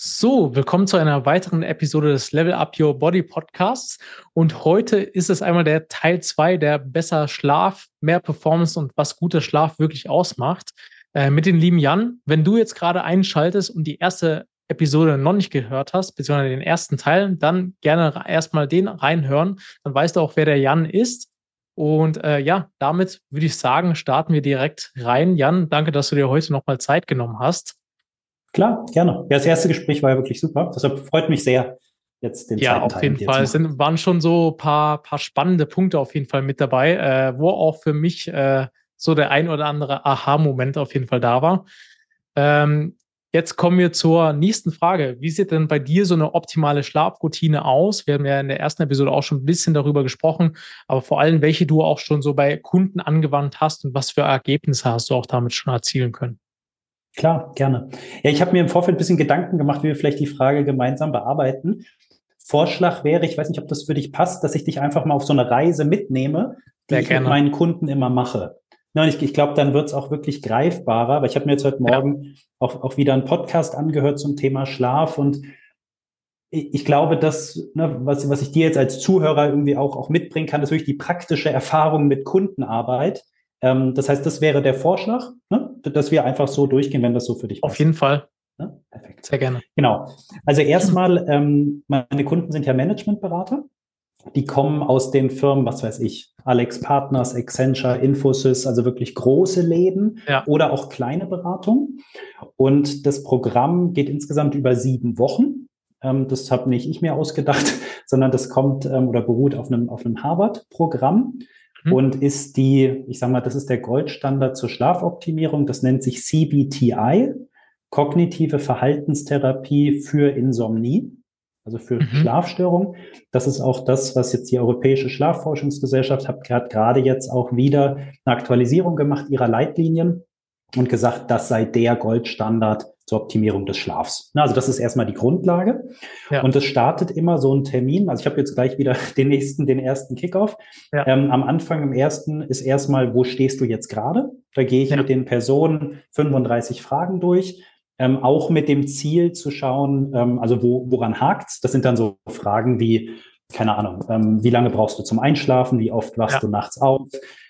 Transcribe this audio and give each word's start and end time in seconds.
So, 0.00 0.54
willkommen 0.54 0.86
zu 0.86 0.96
einer 0.96 1.26
weiteren 1.26 1.64
Episode 1.64 2.12
des 2.12 2.30
Level 2.30 2.52
Up 2.52 2.78
Your 2.78 2.96
Body 2.96 3.20
Podcasts. 3.20 3.98
Und 4.32 4.64
heute 4.64 4.98
ist 4.98 5.28
es 5.28 5.42
einmal 5.42 5.64
der 5.64 5.88
Teil 5.88 6.22
2, 6.22 6.56
der 6.56 6.78
besser 6.78 7.26
Schlaf, 7.26 7.88
mehr 8.00 8.20
Performance 8.20 8.78
und 8.78 8.92
was 8.94 9.16
guter 9.16 9.40
Schlaf 9.40 9.80
wirklich 9.80 10.08
ausmacht. 10.08 10.70
Äh, 11.14 11.30
mit 11.30 11.46
dem 11.46 11.56
lieben 11.56 11.80
Jan. 11.80 12.20
Wenn 12.26 12.44
du 12.44 12.56
jetzt 12.56 12.76
gerade 12.76 13.02
einschaltest 13.02 13.70
und 13.70 13.88
die 13.88 13.96
erste 13.96 14.46
Episode 14.68 15.18
noch 15.18 15.32
nicht 15.32 15.50
gehört 15.50 15.94
hast, 15.94 16.12
beziehungsweise 16.12 16.50
den 16.50 16.62
ersten 16.62 16.96
Teil, 16.96 17.34
dann 17.34 17.74
gerne 17.80 18.22
erstmal 18.24 18.68
den 18.68 18.86
reinhören. 18.86 19.58
Dann 19.82 19.94
weißt 19.94 20.14
du 20.14 20.20
auch, 20.20 20.36
wer 20.36 20.44
der 20.44 20.58
Jan 20.58 20.84
ist. 20.84 21.28
Und 21.74 22.22
äh, 22.22 22.38
ja, 22.38 22.70
damit 22.78 23.20
würde 23.30 23.46
ich 23.46 23.56
sagen, 23.56 23.96
starten 23.96 24.32
wir 24.32 24.42
direkt 24.42 24.92
rein. 24.96 25.34
Jan, 25.34 25.68
danke, 25.68 25.90
dass 25.90 26.10
du 26.10 26.14
dir 26.14 26.28
heute 26.28 26.52
nochmal 26.52 26.78
Zeit 26.78 27.08
genommen 27.08 27.40
hast. 27.40 27.74
Klar, 28.52 28.86
gerne. 28.92 29.26
Ja, 29.28 29.36
das 29.36 29.46
erste 29.46 29.68
Gespräch 29.68 30.02
war 30.02 30.10
ja 30.10 30.16
wirklich 30.16 30.40
super. 30.40 30.72
Deshalb 30.74 30.98
freut 31.00 31.28
mich 31.28 31.44
sehr, 31.44 31.78
jetzt 32.20 32.50
den 32.50 32.58
Ja, 32.58 32.80
auf 32.80 33.02
jeden 33.02 33.18
Fall. 33.18 33.44
Es 33.44 33.52
sind, 33.52 33.78
waren 33.78 33.98
schon 33.98 34.20
so 34.20 34.52
paar, 34.52 35.02
paar 35.02 35.18
spannende 35.18 35.66
Punkte 35.66 35.98
auf 35.98 36.14
jeden 36.14 36.28
Fall 36.28 36.42
mit 36.42 36.60
dabei, 36.60 36.94
äh, 36.94 37.38
wo 37.38 37.50
auch 37.50 37.82
für 37.82 37.92
mich 37.92 38.28
äh, 38.28 38.66
so 38.96 39.14
der 39.14 39.30
ein 39.30 39.48
oder 39.48 39.66
andere 39.66 40.04
Aha-Moment 40.04 40.78
auf 40.78 40.94
jeden 40.94 41.06
Fall 41.06 41.20
da 41.20 41.42
war. 41.42 41.66
Ähm, 42.36 42.96
jetzt 43.32 43.56
kommen 43.56 43.78
wir 43.78 43.92
zur 43.92 44.32
nächsten 44.32 44.72
Frage. 44.72 45.16
Wie 45.20 45.30
sieht 45.30 45.50
denn 45.50 45.68
bei 45.68 45.78
dir 45.78 46.06
so 46.06 46.14
eine 46.14 46.34
optimale 46.34 46.82
Schlafroutine 46.82 47.64
aus? 47.64 48.06
Wir 48.06 48.14
haben 48.14 48.26
ja 48.26 48.40
in 48.40 48.48
der 48.48 48.58
ersten 48.58 48.82
Episode 48.82 49.10
auch 49.10 49.22
schon 49.22 49.38
ein 49.38 49.44
bisschen 49.44 49.74
darüber 49.74 50.02
gesprochen, 50.02 50.56
aber 50.86 51.02
vor 51.02 51.20
allem, 51.20 51.42
welche 51.42 51.66
du 51.66 51.82
auch 51.82 51.98
schon 51.98 52.22
so 52.22 52.34
bei 52.34 52.56
Kunden 52.56 53.00
angewandt 53.00 53.60
hast 53.60 53.84
und 53.84 53.94
was 53.94 54.10
für 54.10 54.22
Ergebnisse 54.22 54.90
hast 54.90 55.10
du 55.10 55.14
auch 55.14 55.26
damit 55.26 55.52
schon 55.52 55.72
erzielen 55.72 56.12
können? 56.12 56.40
Klar, 57.16 57.52
gerne. 57.54 57.88
Ja, 58.22 58.30
ich 58.30 58.40
habe 58.40 58.52
mir 58.52 58.60
im 58.60 58.68
Vorfeld 58.68 58.96
ein 58.96 58.98
bisschen 58.98 59.16
Gedanken 59.16 59.58
gemacht, 59.58 59.82
wie 59.82 59.88
wir 59.88 59.96
vielleicht 59.96 60.20
die 60.20 60.26
Frage 60.26 60.64
gemeinsam 60.64 61.12
bearbeiten. 61.12 61.84
Vorschlag 62.38 63.04
wäre, 63.04 63.26
ich 63.26 63.36
weiß 63.36 63.48
nicht, 63.48 63.60
ob 63.60 63.68
das 63.68 63.84
für 63.84 63.94
dich 63.94 64.12
passt, 64.12 64.42
dass 64.44 64.54
ich 64.54 64.64
dich 64.64 64.80
einfach 64.80 65.04
mal 65.04 65.14
auf 65.14 65.24
so 65.24 65.32
eine 65.32 65.50
Reise 65.50 65.84
mitnehme, 65.84 66.56
die 66.88 66.94
Sehr 66.94 67.02
ich 67.02 67.08
gerne. 67.08 67.24
mit 67.24 67.30
meinen 67.30 67.50
Kunden 67.50 67.88
immer 67.88 68.08
mache. 68.08 68.56
Ja, 68.94 69.04
ich, 69.04 69.22
ich 69.22 69.34
glaube, 69.34 69.54
dann 69.54 69.74
wird 69.74 69.88
es 69.88 69.94
auch 69.94 70.10
wirklich 70.10 70.42
greifbarer, 70.42 71.20
weil 71.20 71.28
ich 71.28 71.36
habe 71.36 71.46
mir 71.46 71.52
jetzt 71.52 71.64
heute 71.64 71.82
Morgen 71.82 72.22
ja. 72.24 72.30
auch, 72.58 72.82
auch 72.82 72.96
wieder 72.96 73.12
einen 73.12 73.26
Podcast 73.26 73.74
angehört 73.74 74.18
zum 74.18 74.36
Thema 74.36 74.64
Schlaf 74.64 75.18
und 75.18 75.42
ich, 76.50 76.74
ich 76.74 76.84
glaube, 76.84 77.16
dass, 77.16 77.68
ne, 77.74 77.98
was, 78.00 78.28
was 78.28 78.42
ich 78.42 78.52
dir 78.52 78.66
jetzt 78.66 78.78
als 78.78 79.00
Zuhörer 79.00 79.48
irgendwie 79.48 79.76
auch, 79.76 79.96
auch 79.96 80.08
mitbringen 80.08 80.46
kann, 80.46 80.62
ist 80.62 80.70
wirklich 80.70 80.86
die 80.86 80.94
praktische 80.94 81.50
Erfahrung 81.50 82.06
mit 82.06 82.24
Kundenarbeit. 82.24 83.24
Ähm, 83.60 83.94
das 83.94 84.08
heißt, 84.08 84.24
das 84.24 84.40
wäre 84.40 84.62
der 84.62 84.74
Vorschlag. 84.74 85.32
Ne? 85.50 85.68
dass 85.82 86.10
wir 86.10 86.24
einfach 86.24 86.48
so 86.48 86.66
durchgehen, 86.66 87.02
wenn 87.02 87.14
das 87.14 87.26
so 87.26 87.34
für 87.34 87.48
dich 87.48 87.60
passt. 87.60 87.72
Auf 87.72 87.78
jeden 87.78 87.94
Fall. 87.94 88.28
Ja? 88.58 88.76
Perfekt. 88.90 89.26
Sehr 89.26 89.38
gerne. 89.38 89.60
Genau. 89.76 90.08
Also 90.44 90.62
erstmal, 90.62 91.24
ähm, 91.28 91.84
meine 91.88 92.24
Kunden 92.24 92.52
sind 92.52 92.66
ja 92.66 92.74
Managementberater. 92.74 93.64
Die 94.34 94.44
kommen 94.44 94.82
aus 94.82 95.12
den 95.12 95.30
Firmen, 95.30 95.64
was 95.64 95.82
weiß 95.82 96.00
ich, 96.00 96.34
Alex 96.44 96.80
Partners, 96.80 97.34
Accenture, 97.34 97.98
Infosys, 97.98 98.66
also 98.66 98.84
wirklich 98.84 99.14
große 99.14 99.62
Läden 99.62 100.20
ja. 100.26 100.44
oder 100.46 100.72
auch 100.72 100.88
kleine 100.88 101.26
Beratungen. 101.26 102.00
Und 102.56 103.06
das 103.06 103.22
Programm 103.22 103.92
geht 103.92 104.08
insgesamt 104.08 104.54
über 104.54 104.74
sieben 104.74 105.18
Wochen. 105.18 105.68
Ähm, 106.02 106.26
das 106.26 106.50
habe 106.50 106.68
nicht 106.68 106.88
ich 106.88 107.00
mir 107.00 107.14
ausgedacht, 107.14 107.64
sondern 108.06 108.32
das 108.32 108.50
kommt 108.50 108.86
ähm, 108.86 109.08
oder 109.08 109.22
beruht 109.22 109.54
auf 109.54 109.68
einem, 109.68 109.88
auf 109.88 110.04
einem 110.04 110.22
Harvard-Programm 110.22 111.38
mhm. 111.84 111.92
und 111.92 112.22
ist 112.22 112.56
die, 112.56 113.04
ich 113.06 113.18
sage 113.18 113.32
mal, 113.32 113.40
das 113.40 113.54
ist 113.54 113.68
der 113.68 113.78
Goldstandard 113.78 114.56
zur 114.56 114.68
Schlafoptimierung. 114.68 115.66
Das 115.66 115.82
nennt 115.82 116.02
sich 116.02 116.24
CBTI, 116.24 117.34
kognitive 117.90 118.58
Verhaltenstherapie 118.58 120.00
für 120.00 120.30
Insomnie, 120.30 121.12
also 121.64 121.78
für 121.78 121.96
mhm. 121.96 122.08
Schlafstörung. 122.12 122.96
Das 123.30 123.46
ist 123.46 123.60
auch 123.60 123.84
das, 123.84 124.16
was 124.16 124.32
jetzt 124.32 124.50
die 124.50 124.58
Europäische 124.58 125.08
Schlafforschungsgesellschaft 125.08 126.28
hat, 126.28 126.48
hat 126.50 126.70
gerade 126.70 127.00
jetzt 127.00 127.30
auch 127.30 127.52
wieder 127.52 127.96
eine 128.24 128.36
Aktualisierung 128.36 128.96
gemacht 128.96 129.26
ihrer 129.28 129.48
Leitlinien 129.48 130.24
und 130.76 130.88
gesagt, 130.88 131.30
das 131.30 131.48
sei 131.48 131.64
der 131.64 131.96
Goldstandard 131.96 132.86
zur 133.08 133.22
Optimierung 133.22 133.64
des 133.64 133.78
Schlafs. 133.78 134.30
Also 134.34 134.54
das 134.54 134.68
ist 134.68 134.78
erstmal 134.78 135.06
die 135.06 135.14
Grundlage. 135.14 135.88
Ja. 136.30 136.42
Und 136.42 136.54
es 136.54 136.64
startet 136.64 137.10
immer 137.10 137.38
so 137.38 137.54
ein 137.54 137.64
Termin. 137.64 138.10
Also 138.10 138.20
ich 138.20 138.26
habe 138.26 138.36
jetzt 138.36 138.54
gleich 138.54 138.76
wieder 138.76 138.96
den 139.16 139.28
nächsten, 139.28 139.66
den 139.66 139.78
ersten 139.78 140.14
Kickoff. 140.14 140.56
Ja. 140.92 141.06
Ähm, 141.06 141.30
am 141.30 141.42
Anfang 141.42 141.82
im 141.82 141.94
ersten 141.94 142.42
ist 142.42 142.60
erstmal, 142.60 143.14
wo 143.14 143.24
stehst 143.24 143.62
du 143.62 143.64
jetzt 143.64 143.88
gerade? 143.88 144.30
Da 144.54 144.62
gehe 144.62 144.82
ich 144.82 144.90
ja. 144.90 144.96
mit 144.96 145.08
den 145.08 145.24
Personen 145.24 146.02
35 146.10 146.82
Fragen 146.82 147.18
durch. 147.18 147.64
Ähm, 147.98 148.22
auch 148.22 148.50
mit 148.50 148.68
dem 148.68 148.86
Ziel 148.86 149.32
zu 149.32 149.50
schauen, 149.50 150.12
ähm, 150.14 150.38
also 150.38 150.62
wo, 150.62 150.86
woran 150.90 151.20
hakt's? 151.20 151.60
Das 151.60 151.72
sind 151.72 151.84
dann 151.84 151.96
so 151.96 152.18
Fragen 152.28 152.78
wie, 152.78 153.10
keine 153.52 153.74
Ahnung, 153.76 154.04
ähm, 154.10 154.44
wie 154.44 154.50
lange 154.50 154.70
brauchst 154.70 154.98
du 154.98 155.02
zum 155.02 155.18
Einschlafen? 155.18 155.78
Wie 155.78 155.90
oft 155.90 156.16
wachst 156.18 156.42
du 156.42 156.48
nachts 156.48 156.80
auf? 156.80 157.08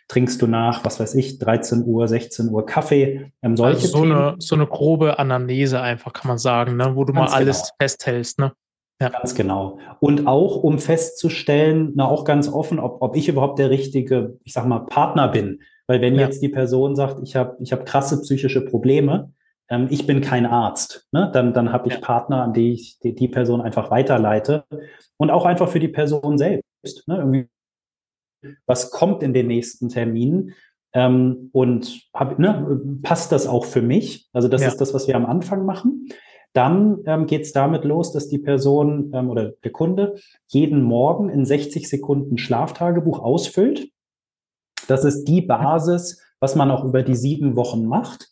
Trinkst 0.08 0.40
du 0.40 0.46
nach, 0.46 0.84
was 0.84 0.98
weiß 0.98 1.14
ich, 1.14 1.38
13 1.38 1.84
Uhr, 1.84 2.08
16 2.08 2.48
Uhr 2.48 2.64
Kaffee, 2.64 3.30
ähm, 3.42 3.56
solche 3.56 3.82
also 3.82 3.88
so 3.88 4.02
Themen. 4.02 4.12
Eine, 4.12 4.36
so 4.38 4.54
eine 4.54 4.66
grobe 4.66 5.18
Anamnese 5.18 5.80
einfach, 5.80 6.12
kann 6.12 6.28
man 6.28 6.38
sagen, 6.38 6.76
ne? 6.76 6.96
wo 6.96 7.04
du 7.04 7.12
Ganz 7.12 7.30
mal 7.30 7.36
alles 7.36 7.62
genau. 7.62 7.74
festhältst. 7.80 8.38
Ne? 8.38 8.52
Ja. 9.00 9.10
Ganz 9.10 9.34
genau. 9.34 9.78
Und 10.00 10.26
auch, 10.26 10.56
um 10.56 10.78
festzustellen, 10.78 11.92
na 11.94 12.06
auch 12.06 12.24
ganz 12.24 12.48
offen, 12.48 12.80
ob, 12.80 13.00
ob 13.02 13.16
ich 13.16 13.28
überhaupt 13.28 13.58
der 13.58 13.70
richtige, 13.70 14.38
ich 14.42 14.54
sag 14.54 14.66
mal, 14.66 14.80
Partner 14.80 15.28
bin. 15.28 15.60
Weil 15.86 16.00
wenn 16.00 16.16
ja. 16.16 16.22
jetzt 16.22 16.42
die 16.42 16.48
Person 16.48 16.96
sagt, 16.96 17.20
ich 17.22 17.36
habe 17.36 17.56
ich 17.60 17.72
hab 17.72 17.86
krasse 17.86 18.20
psychische 18.20 18.64
Probleme, 18.64 19.32
ähm, 19.68 19.88
ich 19.90 20.06
bin 20.06 20.20
kein 20.20 20.46
Arzt, 20.46 21.06
ne? 21.12 21.30
dann, 21.32 21.52
dann 21.52 21.72
habe 21.72 21.88
ich 21.88 21.94
ja. 21.94 22.00
Partner, 22.00 22.42
an 22.42 22.54
die 22.54 22.72
ich 22.72 22.98
die, 23.00 23.14
die 23.14 23.28
Person 23.28 23.60
einfach 23.60 23.90
weiterleite. 23.90 24.64
Und 25.16 25.30
auch 25.30 25.44
einfach 25.44 25.68
für 25.68 25.80
die 25.80 25.88
Person 25.88 26.38
selbst. 26.38 27.06
Ne? 27.06 27.18
Irgendwie 27.18 27.48
was 28.66 28.90
kommt 28.90 29.22
in 29.22 29.32
den 29.32 29.46
nächsten 29.46 29.88
Terminen 29.88 30.54
ähm, 30.92 31.50
und 31.52 32.02
hab, 32.14 32.38
ne, 32.38 32.80
passt 33.02 33.32
das 33.32 33.46
auch 33.46 33.64
für 33.64 33.82
mich? 33.82 34.28
Also 34.32 34.48
das 34.48 34.62
ja. 34.62 34.68
ist 34.68 34.80
das, 34.80 34.94
was 34.94 35.08
wir 35.08 35.16
am 35.16 35.26
Anfang 35.26 35.64
machen. 35.64 36.08
Dann 36.52 37.02
ähm, 37.06 37.26
geht 37.26 37.42
es 37.42 37.52
damit 37.52 37.84
los, 37.84 38.12
dass 38.12 38.28
die 38.28 38.38
Person 38.38 39.12
ähm, 39.14 39.30
oder 39.30 39.52
der 39.62 39.70
Kunde 39.70 40.16
jeden 40.46 40.82
Morgen 40.82 41.28
in 41.28 41.44
60 41.44 41.88
Sekunden 41.88 42.38
Schlaftagebuch 42.38 43.18
ausfüllt. 43.18 43.90
Das 44.86 45.04
ist 45.04 45.24
die 45.24 45.42
Basis, 45.42 46.22
was 46.40 46.56
man 46.56 46.70
auch 46.70 46.84
über 46.84 47.02
die 47.02 47.14
sieben 47.14 47.54
Wochen 47.54 47.84
macht, 47.84 48.28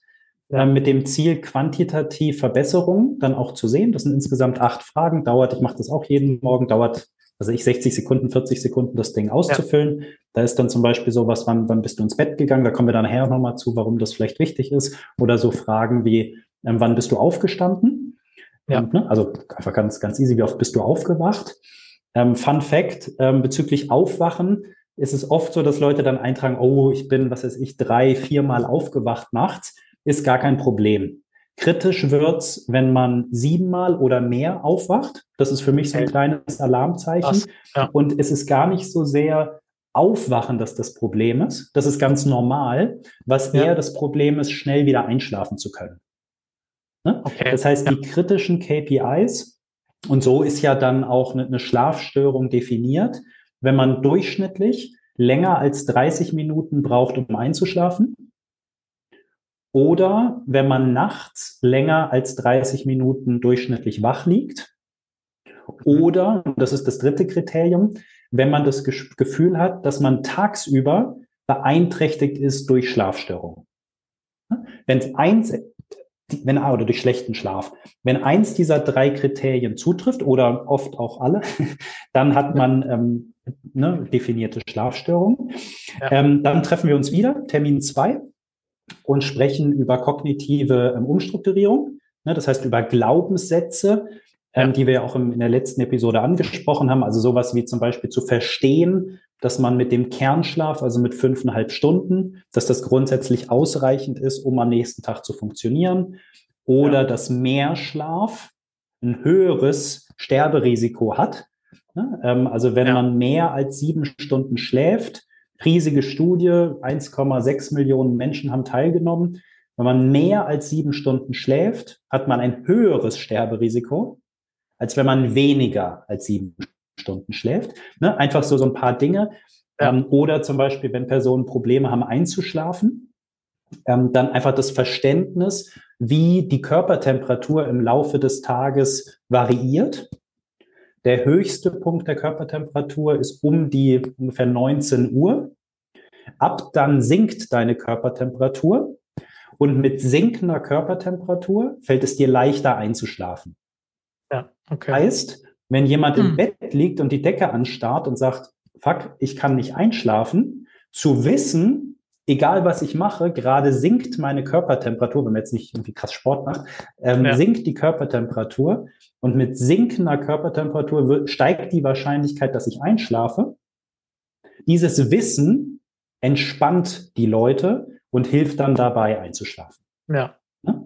ja. 0.49 0.63
äh, 0.63 0.67
mit 0.67 0.87
dem 0.87 1.05
Ziel, 1.05 1.41
quantitativ 1.41 2.41
Verbesserungen 2.41 3.19
dann 3.19 3.35
auch 3.35 3.53
zu 3.53 3.69
sehen. 3.69 3.93
Das 3.93 4.05
sind 4.05 4.15
insgesamt 4.15 4.61
acht 4.61 4.83
Fragen, 4.83 5.25
dauert, 5.25 5.53
ich 5.53 5.61
mache 5.61 5.77
das 5.77 5.91
auch 5.91 6.05
jeden 6.05 6.41
Morgen, 6.41 6.69
dauert 6.69 7.09
also 7.39 7.53
ich 7.53 7.65
60 7.65 7.95
Sekunden, 7.95 8.31
40 8.31 8.61
Sekunden 8.61 8.97
das 8.97 9.13
Ding 9.13 9.29
auszufüllen. 9.29 10.01
Ja. 10.01 10.07
Da 10.33 10.43
ist 10.43 10.57
dann 10.57 10.71
zum 10.71 10.83
Beispiel 10.83 11.13
so 11.13 11.27
was, 11.27 11.47
wann, 11.47 11.69
wann 11.69 11.83
bist 11.83 11.99
du 11.99 12.03
ins 12.03 12.17
Bett 12.17 12.39
gegangen? 12.39 12.65
Da 12.65 12.71
kommen 12.71 12.89
wir 12.89 12.93
dann 12.93 13.05
nachher 13.05 13.27
nochmal 13.27 13.57
zu, 13.57 13.77
warum 13.77 13.99
das 13.99 14.15
vielleicht 14.15 14.39
wichtig 14.39 14.73
ist. 14.73 14.97
Oder 15.21 15.39
so 15.39 15.51
Fragen 15.51 16.05
wie, 16.05 16.39
ähm, 16.65 16.81
wann 16.81 16.95
bist 16.95 17.13
du 17.13 17.19
aufgestanden? 17.19 18.19
Ja. 18.69 18.81
Und, 18.81 18.95
ne, 18.95 19.09
also 19.09 19.33
einfach 19.55 19.73
ganz, 19.73 20.01
ganz 20.01 20.19
easy, 20.19 20.37
wie 20.37 20.43
oft 20.43 20.59
bist 20.59 20.75
du 20.77 20.83
aufgewacht? 20.83 21.57
Ähm, 22.15 22.35
Fun 22.35 22.63
Fact, 22.63 23.13
ähm, 23.19 23.43
bezüglich 23.43 23.91
Aufwachen 23.91 24.65
ist 24.97 25.13
es 25.13 25.31
oft 25.31 25.53
so, 25.53 25.63
dass 25.63 25.79
Leute 25.79 26.03
dann 26.03 26.19
eintragen, 26.19 26.59
oh, 26.59 26.91
ich 26.91 27.09
bin, 27.09 27.31
was 27.31 27.45
weiß 27.45 27.57
ich, 27.59 27.77
drei, 27.77 28.15
viermal 28.15 28.65
aufgewacht 28.65 29.33
nachts. 29.33 29.77
Ist 30.05 30.25
gar 30.25 30.39
kein 30.39 30.57
Problem. 30.57 31.23
Kritisch 31.57 32.11
wird's, 32.11 32.67
wenn 32.69 32.93
man 32.93 33.27
siebenmal 33.31 33.97
oder 33.97 34.21
mehr 34.21 34.65
aufwacht. 34.65 35.25
Das 35.39 35.51
ist 35.51 35.63
für 35.63 35.73
mich 35.73 35.91
so 35.91 35.99
ein 35.99 36.07
kleines 36.07 36.61
Alarmzeichen. 36.61 37.45
ja. 37.75 37.89
Und 37.93 38.19
es 38.21 38.31
ist 38.31 38.47
gar 38.47 38.67
nicht 38.67 38.93
so 38.93 39.05
sehr 39.05 39.61
Aufwachen, 39.95 40.59
dass 40.59 40.75
das 40.75 40.93
Problem 40.93 41.41
ist. 41.41 41.71
Das 41.75 41.87
ist 41.87 41.99
ganz 41.99 42.27
normal. 42.27 43.01
Was 43.25 43.55
ja. 43.55 43.65
eher 43.65 43.75
das 43.75 43.95
Problem 43.95 44.39
ist, 44.39 44.53
schnell 44.53 44.85
wieder 44.85 45.07
einschlafen 45.07 45.57
zu 45.57 45.71
können. 45.71 45.99
Ne? 47.05 47.23
Okay. 47.25 47.51
Das 47.51 47.65
heißt, 47.65 47.87
ja. 47.87 47.95
die 47.95 48.03
kritischen 48.03 48.61
KPIs, 48.61 49.59
und 50.09 50.23
so 50.23 50.43
ist 50.43 50.61
ja 50.61 50.75
dann 50.75 51.05
auch 51.05 51.33
eine, 51.33 51.47
eine 51.47 51.59
Schlafstörung 51.59 52.51
definiert, 52.51 53.23
wenn 53.63 53.75
man 53.75 54.03
durchschnittlich 54.03 54.95
länger 55.17 55.59
als 55.59 55.87
30 55.87 56.35
Minuten 56.35 56.83
braucht, 56.83 57.17
um 57.17 57.35
einzuschlafen, 57.35 58.26
oder 59.77 60.41
wenn 60.47 60.69
man 60.69 60.95
nachts 60.95 61.59
länger 61.61 62.11
als 62.11 62.35
30 62.37 62.87
Minuten 62.87 63.43
durchschnittlich 63.43 64.03
wach 64.03 64.25
liegt. 64.25 64.75
Oder, 65.85 66.43
das 66.57 66.73
ist 66.73 66.85
das 66.85 66.97
dritte 66.97 67.27
Kriterium, 67.27 67.93
wenn 68.31 68.49
man 68.49 68.65
das 68.65 68.85
Gefühl 68.85 69.59
hat, 69.59 69.85
dass 69.85 70.01
man 70.01 70.23
tagsüber 70.23 71.19
beeinträchtigt 71.47 72.39
ist 72.39 72.71
durch 72.71 72.89
Schlafstörungen. 72.89 73.67
Wenn 74.87 75.15
eins, 75.15 75.53
wenn, 76.43 76.57
oder 76.57 76.87
durch 76.87 76.99
schlechten 76.99 77.35
Schlaf. 77.35 77.75
Wenn 78.03 78.25
eins 78.25 78.55
dieser 78.55 78.79
drei 78.79 79.11
Kriterien 79.11 79.77
zutrifft 79.77 80.23
oder 80.23 80.71
oft 80.71 80.95
auch 80.99 81.21
alle, 81.21 81.43
dann 82.15 82.35
hat 82.35 82.55
man 82.55 82.83
ähm, 82.89 83.35
ne, 83.75 84.09
definierte 84.11 84.63
Schlafstörungen. 84.67 85.51
Ja. 86.01 86.13
Ähm, 86.13 86.43
dann 86.43 86.63
treffen 86.63 86.89
wir 86.89 86.97
uns 86.97 87.13
wieder, 87.13 87.47
Termin 87.47 87.83
zwei 87.83 88.23
und 89.03 89.25
sprechen 89.25 89.73
über 89.73 89.99
kognitive 89.99 90.95
ähm, 90.97 91.07
Umstrukturierung. 91.07 91.99
Ne? 92.25 92.35
Das 92.35 92.49
heißt, 92.49 92.65
über 92.65 92.83
Glaubenssätze, 92.83 94.09
ähm, 94.53 94.73
die 94.73 94.87
wir 94.87 94.95
ja 94.95 95.03
auch 95.03 95.17
im, 95.17 95.33
in 95.33 95.39
der 95.39 95.49
letzten 95.49 95.81
Episode 95.81 96.21
angesprochen 96.21 96.91
haben. 96.91 97.05
Also 97.05 97.21
sowas 97.21 97.55
wie 97.55 97.65
zum 97.65 97.81
Beispiel 97.81 98.11
zu 98.11 98.21
verstehen, 98.21 99.21
dass 99.41 99.59
man 99.59 99.77
mit 99.77 99.93
dem 99.93 100.09
Kernschlaf, 100.09 100.83
also 100.83 100.99
mit 100.99 101.15
fünfeinhalb 101.15 101.71
Stunden, 101.71 102.43
dass 102.53 102.67
das 102.67 102.83
grundsätzlich 102.83 103.51
ausreichend 103.51 104.19
ist, 104.19 104.39
um 104.41 104.59
am 104.59 104.71
nächsten 104.71 105.03
Tag 105.03 105.25
zu 105.25 105.33
funktionieren. 105.33 106.17
Oder 106.65 107.03
ja. 107.03 107.05
dass 107.05 107.31
Mehrschlaf 107.31 108.51
ein 109.03 109.23
höheres 109.23 110.09
Sterberisiko 110.17 111.17
hat. 111.17 111.47
Ne? 111.95 112.21
Ähm, 112.25 112.47
also 112.47 112.75
wenn 112.75 112.87
ja. 112.87 112.95
man 112.95 113.19
mehr 113.19 113.53
als 113.53 113.79
sieben 113.79 114.05
Stunden 114.05 114.57
schläft, 114.57 115.26
riesige 115.65 116.03
Studie, 116.03 116.49
1,6 116.49 117.75
Millionen 117.75 118.17
Menschen 118.17 118.53
haben 118.53 118.65
teilgenommen. 118.65 119.43
Wenn 119.77 119.85
man 119.85 120.11
mehr 120.11 120.47
als 120.47 120.71
sieben 120.71 120.93
Stunden 120.93 121.35
schläft, 121.35 122.01
hat 122.11 122.29
man 122.29 122.41
ein 122.41 122.67
höheres 122.67 123.19
Sterberisiko, 123.19 124.21
als 124.79 124.97
wenn 124.97 125.07
man 125.07 125.35
weniger 125.35 126.05
als 126.09 126.25
sieben 126.25 126.57
Stunden 126.99 127.33
schläft. 127.33 127.73
Ne? 128.01 128.17
Einfach 128.17 128.43
so, 128.43 128.57
so 128.57 128.65
ein 128.65 128.75
paar 128.75 128.97
Dinge. 128.97 129.31
Ja. 129.81 129.91
Ähm, 129.91 130.07
oder 130.09 130.43
zum 130.43 130.57
Beispiel, 130.57 130.93
wenn 130.93 131.07
Personen 131.07 131.45
Probleme 131.45 131.91
haben 131.91 132.03
einzuschlafen, 132.03 133.13
ähm, 133.87 134.13
dann 134.13 134.31
einfach 134.31 134.55
das 134.55 134.71
Verständnis, 134.71 135.73
wie 135.99 136.47
die 136.49 136.61
Körpertemperatur 136.61 137.67
im 137.69 137.81
Laufe 137.81 138.19
des 138.19 138.41
Tages 138.41 139.21
variiert. 139.29 140.09
Der 141.07 141.25
höchste 141.25 141.71
Punkt 141.71 142.09
der 142.09 142.17
Körpertemperatur 142.17 143.15
ist 143.15 143.45
um 143.45 143.71
die 143.71 144.03
ungefähr 144.19 144.45
19 144.47 145.13
Uhr. 145.13 145.53
Ab 146.39 146.73
dann 146.73 147.01
sinkt 147.01 147.53
deine 147.53 147.77
Körpertemperatur 147.77 148.99
und 149.57 149.79
mit 149.79 150.01
sinkender 150.01 150.59
Körpertemperatur 150.59 151.77
fällt 151.81 152.03
es 152.03 152.17
dir 152.17 152.27
leichter 152.27 152.77
einzuschlafen. 152.77 153.55
Ja, 154.33 154.51
okay. 154.69 154.95
Heißt, 154.95 155.45
wenn 155.69 155.87
jemand 155.87 156.17
hm. 156.17 156.27
im 156.27 156.37
Bett 156.37 156.75
liegt 156.75 156.99
und 156.99 157.13
die 157.13 157.23
Decke 157.23 157.51
anstarrt 157.51 158.09
und 158.09 158.17
sagt, 158.17 158.51
fuck, 158.81 159.15
ich 159.21 159.37
kann 159.37 159.55
nicht 159.55 159.77
einschlafen, 159.77 160.67
zu 160.91 161.25
wissen, 161.25 161.96
egal 162.27 162.65
was 162.65 162.83
ich 162.83 162.95
mache, 162.95 163.33
gerade 163.33 163.73
sinkt 163.73 164.19
meine 164.19 164.45
Körpertemperatur, 164.45 165.25
wenn 165.25 165.33
man 165.33 165.41
jetzt 165.41 165.53
nicht 165.53 165.75
irgendwie 165.75 165.93
krass 165.93 166.13
Sport 166.13 166.47
macht, 166.47 166.67
ähm, 166.99 167.25
ja. 167.25 167.37
sinkt 167.37 167.67
die 167.67 167.75
Körpertemperatur 167.75 168.89
und 169.21 169.37
mit 169.37 169.57
sinkender 169.57 170.19
Körpertemperatur 170.19 171.09
wird, 171.09 171.31
steigt 171.31 171.73
die 171.73 171.85
Wahrscheinlichkeit, 171.85 172.55
dass 172.55 172.67
ich 172.67 172.83
einschlafe. 172.83 173.57
Dieses 174.67 175.11
Wissen 175.11 175.81
entspannt 176.21 177.17
die 177.17 177.27
Leute 177.27 178.01
und 178.11 178.27
hilft 178.27 178.61
dann 178.61 178.75
dabei 178.75 179.21
einzuschlafen. 179.21 179.85
Ja. 180.09 180.37
ja? 180.63 180.85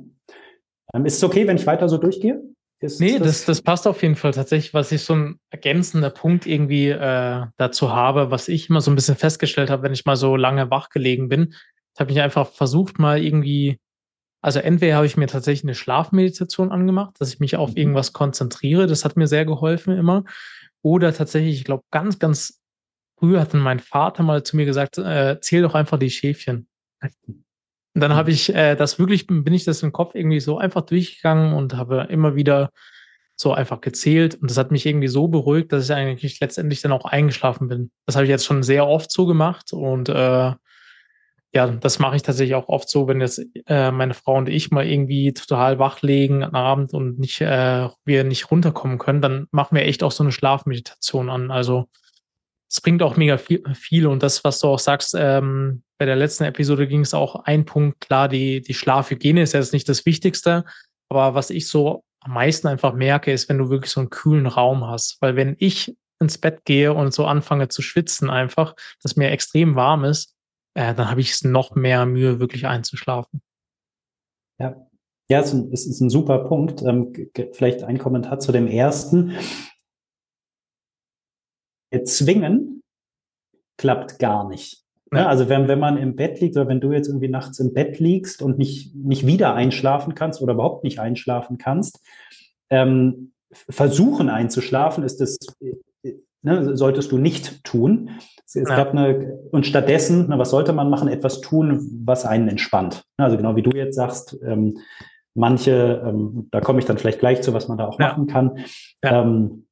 Ähm, 0.92 1.06
ist 1.06 1.16
es 1.16 1.24
okay, 1.24 1.46
wenn 1.46 1.56
ich 1.56 1.66
weiter 1.66 1.88
so 1.88 1.96
durchgehe? 1.96 2.42
Ist, 2.82 2.98
nee, 2.98 3.18
das, 3.18 3.44
das, 3.44 3.60
passt 3.60 3.86
auf 3.86 4.00
jeden 4.02 4.16
Fall 4.16 4.32
tatsächlich, 4.32 4.72
was 4.72 4.90
ich 4.90 5.02
so 5.02 5.14
ein 5.14 5.38
ergänzender 5.50 6.08
Punkt 6.08 6.46
irgendwie 6.46 6.88
äh, 6.88 7.44
dazu 7.58 7.92
habe, 7.92 8.30
was 8.30 8.48
ich 8.48 8.70
immer 8.70 8.80
so 8.80 8.90
ein 8.90 8.94
bisschen 8.94 9.16
festgestellt 9.16 9.68
habe, 9.68 9.82
wenn 9.82 9.92
ich 9.92 10.06
mal 10.06 10.16
so 10.16 10.34
lange 10.34 10.70
wach 10.70 10.88
gelegen 10.88 11.28
bin. 11.28 11.52
Ich 11.94 12.00
habe 12.00 12.10
mich 12.10 12.22
einfach 12.22 12.48
versucht, 12.48 12.98
mal 12.98 13.22
irgendwie, 13.22 13.78
also 14.40 14.60
entweder 14.60 14.96
habe 14.96 15.04
ich 15.04 15.18
mir 15.18 15.26
tatsächlich 15.26 15.64
eine 15.64 15.74
Schlafmeditation 15.74 16.72
angemacht, 16.72 17.16
dass 17.18 17.34
ich 17.34 17.38
mich 17.38 17.56
auf 17.56 17.72
mhm. 17.72 17.76
irgendwas 17.76 18.14
konzentriere, 18.14 18.86
das 18.86 19.04
hat 19.04 19.14
mir 19.14 19.26
sehr 19.26 19.44
geholfen 19.44 19.94
immer. 19.98 20.24
Oder 20.80 21.12
tatsächlich, 21.12 21.56
ich 21.56 21.64
glaube, 21.64 21.84
ganz, 21.90 22.18
ganz 22.18 22.62
früh 23.18 23.36
hat 23.36 23.52
mein 23.52 23.80
Vater 23.80 24.22
mal 24.22 24.42
zu 24.42 24.56
mir 24.56 24.64
gesagt, 24.64 24.96
äh, 24.96 25.38
zähl 25.42 25.60
doch 25.60 25.74
einfach 25.74 25.98
die 25.98 26.08
Schäfchen. 26.08 26.66
Und 28.00 28.04
dann 28.04 28.16
habe 28.16 28.30
ich 28.30 28.54
äh, 28.54 28.76
das 28.76 28.98
wirklich, 28.98 29.26
bin 29.26 29.52
ich 29.52 29.64
das 29.64 29.82
im 29.82 29.92
Kopf 29.92 30.14
irgendwie 30.14 30.40
so 30.40 30.56
einfach 30.56 30.80
durchgegangen 30.80 31.52
und 31.52 31.76
habe 31.76 32.06
immer 32.08 32.34
wieder 32.34 32.70
so 33.36 33.52
einfach 33.52 33.82
gezählt. 33.82 34.36
Und 34.36 34.50
das 34.50 34.56
hat 34.56 34.70
mich 34.70 34.86
irgendwie 34.86 35.08
so 35.08 35.28
beruhigt, 35.28 35.70
dass 35.70 35.84
ich 35.84 35.92
eigentlich 35.94 36.40
letztendlich 36.40 36.80
dann 36.80 36.92
auch 36.92 37.04
eingeschlafen 37.04 37.68
bin. 37.68 37.90
Das 38.06 38.16
habe 38.16 38.24
ich 38.24 38.30
jetzt 38.30 38.46
schon 38.46 38.62
sehr 38.62 38.86
oft 38.86 39.12
so 39.12 39.26
gemacht. 39.26 39.74
Und 39.74 40.08
äh, 40.08 40.52
ja, 41.52 41.66
das 41.78 41.98
mache 41.98 42.16
ich 42.16 42.22
tatsächlich 42.22 42.54
auch 42.54 42.70
oft 42.70 42.88
so, 42.88 43.06
wenn 43.06 43.20
jetzt 43.20 43.42
äh, 43.66 43.90
meine 43.90 44.14
Frau 44.14 44.36
und 44.36 44.48
ich 44.48 44.70
mal 44.70 44.86
irgendwie 44.86 45.34
total 45.34 45.78
wach 45.78 46.00
legen 46.00 46.42
am 46.42 46.54
Abend 46.54 46.94
und 46.94 47.18
nicht, 47.18 47.42
äh, 47.42 47.86
wir 48.06 48.24
nicht 48.24 48.50
runterkommen 48.50 48.96
können, 48.96 49.20
dann 49.20 49.46
machen 49.50 49.76
wir 49.76 49.84
echt 49.84 50.02
auch 50.02 50.12
so 50.12 50.24
eine 50.24 50.32
Schlafmeditation 50.32 51.28
an. 51.28 51.50
Also 51.50 51.84
es 52.70 52.80
bringt 52.80 53.02
auch 53.02 53.16
mega 53.16 53.36
viel, 53.36 53.62
viel. 53.74 54.06
Und 54.06 54.22
das, 54.22 54.44
was 54.44 54.60
du 54.60 54.68
auch 54.68 54.78
sagst, 54.78 55.14
ähm, 55.18 55.82
bei 55.98 56.06
der 56.06 56.16
letzten 56.16 56.44
Episode 56.44 56.86
ging 56.86 57.00
es 57.00 57.14
auch 57.14 57.44
ein 57.44 57.64
Punkt, 57.64 58.00
klar, 58.00 58.28
die, 58.28 58.60
die 58.60 58.74
Schlafhygiene 58.74 59.42
ist 59.42 59.54
jetzt 59.54 59.72
nicht 59.72 59.88
das 59.88 60.06
Wichtigste, 60.06 60.64
aber 61.08 61.34
was 61.34 61.50
ich 61.50 61.68
so 61.68 62.04
am 62.20 62.34
meisten 62.34 62.68
einfach 62.68 62.94
merke, 62.94 63.32
ist, 63.32 63.48
wenn 63.48 63.58
du 63.58 63.70
wirklich 63.70 63.90
so 63.90 64.00
einen 64.00 64.10
kühlen 64.10 64.46
Raum 64.46 64.86
hast. 64.86 65.20
Weil 65.20 65.36
wenn 65.36 65.56
ich 65.58 65.96
ins 66.20 66.38
Bett 66.38 66.64
gehe 66.64 66.92
und 66.92 67.12
so 67.12 67.26
anfange 67.26 67.68
zu 67.68 67.82
schwitzen 67.82 68.30
einfach, 68.30 68.76
dass 69.02 69.16
mir 69.16 69.30
extrem 69.30 69.74
warm 69.74 70.04
ist, 70.04 70.36
äh, 70.74 70.94
dann 70.94 71.10
habe 71.10 71.22
ich 71.22 71.32
es 71.32 71.42
noch 71.42 71.74
mehr 71.74 72.06
Mühe, 72.06 72.38
wirklich 72.38 72.66
einzuschlafen. 72.66 73.42
Ja, 74.58 74.76
ja, 75.28 75.40
es 75.40 75.52
ist 75.54 76.00
ein 76.00 76.10
super 76.10 76.40
Punkt. 76.40 76.82
Ähm, 76.82 77.12
vielleicht 77.52 77.82
ein 77.82 77.98
Kommentar 77.98 78.38
zu 78.38 78.52
dem 78.52 78.66
ersten 78.66 79.32
zwingen 82.04 82.82
klappt 83.76 84.18
gar 84.18 84.48
nicht. 84.48 84.84
Ja. 85.12 85.26
Also 85.26 85.48
wenn, 85.48 85.66
wenn 85.66 85.80
man 85.80 85.96
im 85.96 86.14
Bett 86.14 86.40
liegt 86.40 86.56
oder 86.56 86.68
wenn 86.68 86.80
du 86.80 86.92
jetzt 86.92 87.08
irgendwie 87.08 87.28
nachts 87.28 87.58
im 87.58 87.74
Bett 87.74 87.98
liegst 87.98 88.42
und 88.42 88.58
nicht, 88.58 88.94
nicht 88.94 89.26
wieder 89.26 89.54
einschlafen 89.54 90.14
kannst 90.14 90.40
oder 90.40 90.54
überhaupt 90.54 90.84
nicht 90.84 91.00
einschlafen 91.00 91.58
kannst, 91.58 92.00
ähm, 92.70 93.32
versuchen 93.50 94.28
einzuschlafen 94.28 95.02
ist 95.02 95.20
das, 95.20 95.36
ne, 96.42 96.76
solltest 96.76 97.10
du 97.10 97.18
nicht 97.18 97.64
tun. 97.64 98.10
Es, 98.46 98.54
es 98.54 98.68
ja. 98.68 98.76
gab 98.76 98.92
eine, 98.92 99.38
und 99.50 99.66
stattdessen, 99.66 100.26
na, 100.28 100.38
was 100.38 100.50
sollte 100.50 100.72
man 100.72 100.90
machen? 100.90 101.08
Etwas 101.08 101.40
tun, 101.40 102.02
was 102.04 102.24
einen 102.24 102.48
entspannt. 102.48 103.02
Also 103.16 103.36
genau 103.36 103.56
wie 103.56 103.62
du 103.62 103.76
jetzt 103.76 103.96
sagst, 103.96 104.38
ähm, 104.44 104.78
manche, 105.34 106.02
ähm, 106.06 106.48
da 106.52 106.60
komme 106.60 106.78
ich 106.78 106.84
dann 106.84 106.98
vielleicht 106.98 107.18
gleich 107.18 107.42
zu, 107.42 107.52
was 107.52 107.66
man 107.66 107.78
da 107.78 107.88
auch 107.88 107.98
ja. 107.98 108.08
machen 108.08 108.26
kann. 108.26 108.58
Ähm, 109.02 109.66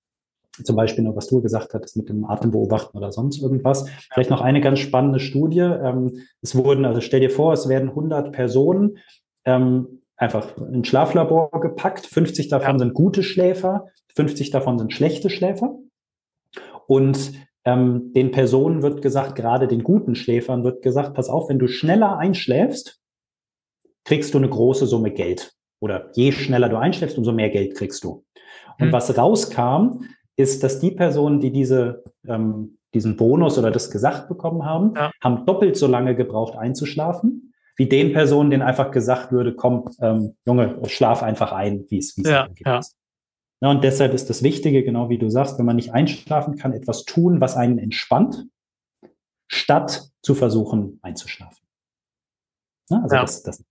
zum 0.64 0.76
Beispiel 0.76 1.04
noch, 1.04 1.16
was 1.16 1.28
du 1.28 1.40
gesagt 1.40 1.74
hattest 1.74 1.96
mit 1.96 2.08
dem 2.08 2.24
Atembeobachten 2.24 2.96
oder 2.98 3.12
sonst 3.12 3.42
irgendwas. 3.42 3.86
Vielleicht 4.12 4.30
noch 4.30 4.40
eine 4.40 4.60
ganz 4.60 4.78
spannende 4.78 5.20
Studie. 5.20 5.60
Ähm, 5.60 6.22
es 6.42 6.54
wurden, 6.54 6.84
also 6.84 7.00
stell 7.00 7.20
dir 7.20 7.30
vor, 7.30 7.52
es 7.52 7.68
werden 7.68 7.90
100 7.90 8.32
Personen 8.32 8.98
ähm, 9.44 10.02
einfach 10.16 10.56
in 10.56 10.84
Schlaflabor 10.84 11.50
gepackt. 11.60 12.06
50 12.06 12.48
davon 12.48 12.74
ja. 12.74 12.78
sind 12.78 12.94
gute 12.94 13.22
Schläfer, 13.22 13.86
50 14.14 14.50
davon 14.50 14.78
sind 14.78 14.92
schlechte 14.92 15.30
Schläfer. 15.30 15.78
Und 16.86 17.32
ähm, 17.64 18.12
den 18.14 18.30
Personen 18.30 18.82
wird 18.82 19.02
gesagt, 19.02 19.36
gerade 19.36 19.68
den 19.68 19.82
guten 19.82 20.14
Schläfern 20.14 20.64
wird 20.64 20.82
gesagt, 20.82 21.14
pass 21.14 21.28
auf, 21.28 21.48
wenn 21.48 21.58
du 21.58 21.68
schneller 21.68 22.18
einschläfst, 22.18 23.00
kriegst 24.04 24.32
du 24.32 24.38
eine 24.38 24.48
große 24.48 24.86
Summe 24.86 25.10
Geld. 25.10 25.52
Oder 25.80 26.10
je 26.14 26.32
schneller 26.32 26.68
du 26.68 26.76
einschläfst, 26.76 27.18
umso 27.18 27.32
mehr 27.32 27.50
Geld 27.50 27.76
kriegst 27.76 28.02
du. 28.04 28.24
Und 28.78 28.86
hm. 28.86 28.92
was 28.92 29.16
rauskam, 29.16 30.04
ist, 30.38 30.62
dass 30.62 30.78
die 30.78 30.92
Personen, 30.92 31.40
die 31.40 31.50
diese, 31.50 32.04
ähm, 32.26 32.78
diesen 32.94 33.16
Bonus 33.16 33.58
oder 33.58 33.70
das 33.70 33.90
gesagt 33.90 34.28
bekommen 34.28 34.64
haben, 34.64 34.94
ja. 34.94 35.10
haben 35.22 35.44
doppelt 35.44 35.76
so 35.76 35.88
lange 35.88 36.14
gebraucht 36.14 36.56
einzuschlafen, 36.56 37.52
wie 37.76 37.88
den 37.88 38.12
Personen, 38.12 38.50
denen 38.50 38.62
einfach 38.62 38.92
gesagt 38.92 39.32
würde, 39.32 39.54
komm, 39.54 39.90
ähm, 40.00 40.34
Junge, 40.46 40.78
schlaf 40.86 41.22
einfach 41.22 41.52
ein, 41.52 41.84
wie 41.88 41.98
es 41.98 42.16
wie 42.16 42.22
es 42.22 42.30
ja, 42.30 42.48
ja. 42.64 42.80
Ja, 43.60 43.70
und 43.70 43.82
deshalb 43.82 44.14
ist 44.14 44.30
das 44.30 44.44
Wichtige, 44.44 44.84
genau 44.84 45.08
wie 45.08 45.18
du 45.18 45.28
sagst, 45.28 45.58
wenn 45.58 45.66
man 45.66 45.74
nicht 45.74 45.92
einschlafen 45.92 46.56
kann, 46.56 46.72
etwas 46.72 47.04
tun, 47.04 47.40
was 47.40 47.56
einen 47.56 47.78
entspannt, 47.78 48.46
statt 49.48 50.10
zu 50.22 50.36
versuchen 50.36 51.00
einzuschlafen. 51.02 51.66
Ja, 52.90 53.00
also 53.02 53.16
ja. 53.16 53.22
Das, 53.22 53.42
das, 53.42 53.64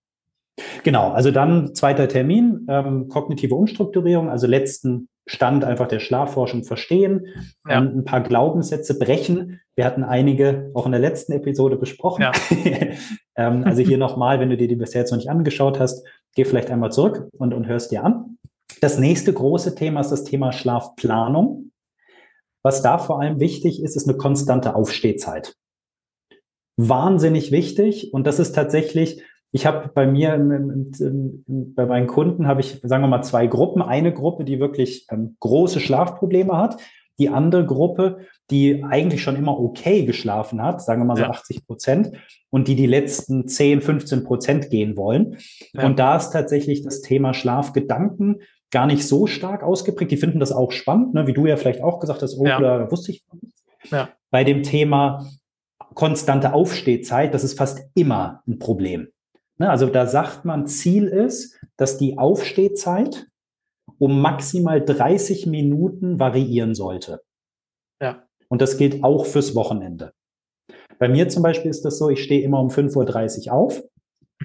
genau, 0.83 1.11
also 1.11 1.31
dann 1.31 1.73
zweiter 1.73 2.09
Termin, 2.09 2.67
ähm, 2.69 3.07
kognitive 3.07 3.55
Umstrukturierung, 3.55 4.29
also 4.29 4.47
letzten 4.47 5.07
Stand 5.27 5.65
einfach 5.65 5.87
der 5.87 5.99
Schlafforschung 5.99 6.63
verstehen, 6.63 7.27
ja. 7.67 7.79
ein 7.79 8.05
paar 8.05 8.21
Glaubenssätze 8.21 8.97
brechen. 8.97 9.59
Wir 9.75 9.85
hatten 9.85 10.03
einige 10.03 10.71
auch 10.73 10.85
in 10.85 10.93
der 10.93 11.01
letzten 11.01 11.33
Episode 11.33 11.75
besprochen. 11.75 12.23
Ja. 12.23 12.31
ähm, 13.35 13.63
also 13.65 13.81
hier 13.83 13.97
nochmal, 13.97 14.39
wenn 14.39 14.49
du 14.49 14.57
dir 14.57 14.69
die 14.69 14.77
bisher 14.77 15.01
jetzt 15.01 15.11
noch 15.11 15.17
nicht 15.17 15.29
angeschaut 15.29 15.79
hast, 15.79 16.07
geh 16.33 16.45
vielleicht 16.45 16.71
einmal 16.71 16.91
zurück 16.91 17.29
und, 17.37 17.53
und 17.53 17.67
hörst 17.67 17.91
dir 17.91 18.03
an. 18.03 18.37
Das 18.81 18.99
nächste 18.99 19.33
große 19.33 19.75
Thema 19.75 19.99
ist 20.01 20.11
das 20.11 20.23
Thema 20.23 20.53
Schlafplanung. 20.53 21.71
Was 22.63 22.81
da 22.81 22.97
vor 22.97 23.21
allem 23.21 23.39
wichtig 23.39 23.83
ist, 23.83 23.95
ist 23.95 24.07
eine 24.07 24.17
konstante 24.17 24.75
Aufstehzeit. 24.75 25.55
Wahnsinnig 26.77 27.51
wichtig. 27.51 28.13
Und 28.13 28.27
das 28.27 28.39
ist 28.39 28.53
tatsächlich 28.53 29.23
ich 29.51 29.65
habe 29.65 29.89
bei 29.93 30.05
mir, 30.05 30.33
im, 30.33 30.51
im, 30.51 31.43
im, 31.47 31.73
bei 31.73 31.85
meinen 31.85 32.07
Kunden 32.07 32.47
habe 32.47 32.61
ich, 32.61 32.79
sagen 32.83 33.03
wir 33.03 33.07
mal, 33.07 33.21
zwei 33.21 33.47
Gruppen. 33.47 33.81
Eine 33.81 34.13
Gruppe, 34.13 34.43
die 34.43 34.59
wirklich 34.59 35.07
ähm, 35.09 35.37
große 35.39 35.79
Schlafprobleme 35.79 36.57
hat. 36.57 36.77
die 37.19 37.29
andere 37.29 37.65
Gruppe, 37.65 38.19
die 38.51 38.83
eigentlich 38.83 39.23
schon 39.23 39.37
immer 39.37 39.59
okay 39.59 40.05
geschlafen 40.05 40.61
hat, 40.61 40.83
sagen 40.83 41.01
wir 41.01 41.05
mal 41.05 41.15
so 41.15 41.23
ja. 41.23 41.29
80 41.31 41.65
Prozent, 41.65 42.11
und 42.51 42.67
die 42.67 42.75
die 42.75 42.85
letzten 42.85 43.47
10, 43.47 43.81
15 43.81 44.23
Prozent 44.23 44.69
gehen 44.69 44.95
wollen. 44.97 45.37
Ja. 45.73 45.87
Und 45.87 45.97
da 45.97 46.15
ist 46.15 46.29
tatsächlich 46.29 46.83
das 46.83 47.01
Thema 47.01 47.33
Schlafgedanken 47.33 48.41
gar 48.69 48.85
nicht 48.85 49.07
so 49.07 49.25
stark 49.25 49.63
ausgeprägt. 49.63 50.11
Die 50.11 50.17
finden 50.17 50.39
das 50.39 50.51
auch 50.51 50.71
spannend, 50.71 51.13
ne? 51.13 51.25
wie 51.25 51.33
du 51.33 51.47
ja 51.47 51.57
vielleicht 51.57 51.81
auch 51.81 51.99
gesagt 51.99 52.21
hast, 52.21 52.37
oh, 52.37 52.45
ja. 52.45 52.59
da 52.59 52.91
wusste 52.91 53.11
ich. 53.11 53.25
Ja. 53.89 54.09
Bei 54.29 54.43
dem 54.43 54.61
Thema 54.61 55.25
konstante 55.93 56.53
Aufstehzeit, 56.53 57.33
das 57.33 57.43
ist 57.43 57.57
fast 57.57 57.81
immer 57.95 58.43
ein 58.47 58.59
Problem. 58.59 59.07
Ne? 59.57 59.69
Also 59.69 59.87
da 59.87 60.05
sagt 60.05 60.45
man, 60.45 60.67
Ziel 60.67 61.07
ist, 61.07 61.59
dass 61.77 61.97
die 61.97 62.17
Aufstehzeit 62.17 63.27
um 63.99 64.21
maximal 64.21 64.83
30 64.83 65.47
Minuten 65.47 66.19
variieren 66.19 66.75
sollte. 66.75 67.21
Ja. 68.01 68.23
Und 68.49 68.61
das 68.61 68.77
gilt 68.77 69.03
auch 69.03 69.25
fürs 69.25 69.55
Wochenende. 69.55 70.13
Bei 70.99 71.09
mir 71.09 71.29
zum 71.29 71.43
Beispiel 71.43 71.69
ist 71.69 71.85
das 71.85 71.97
so, 71.97 72.09
ich 72.09 72.23
stehe 72.23 72.43
immer 72.43 72.59
um 72.59 72.69
5.30 72.69 73.47
Uhr 73.47 73.53
auf. 73.53 73.83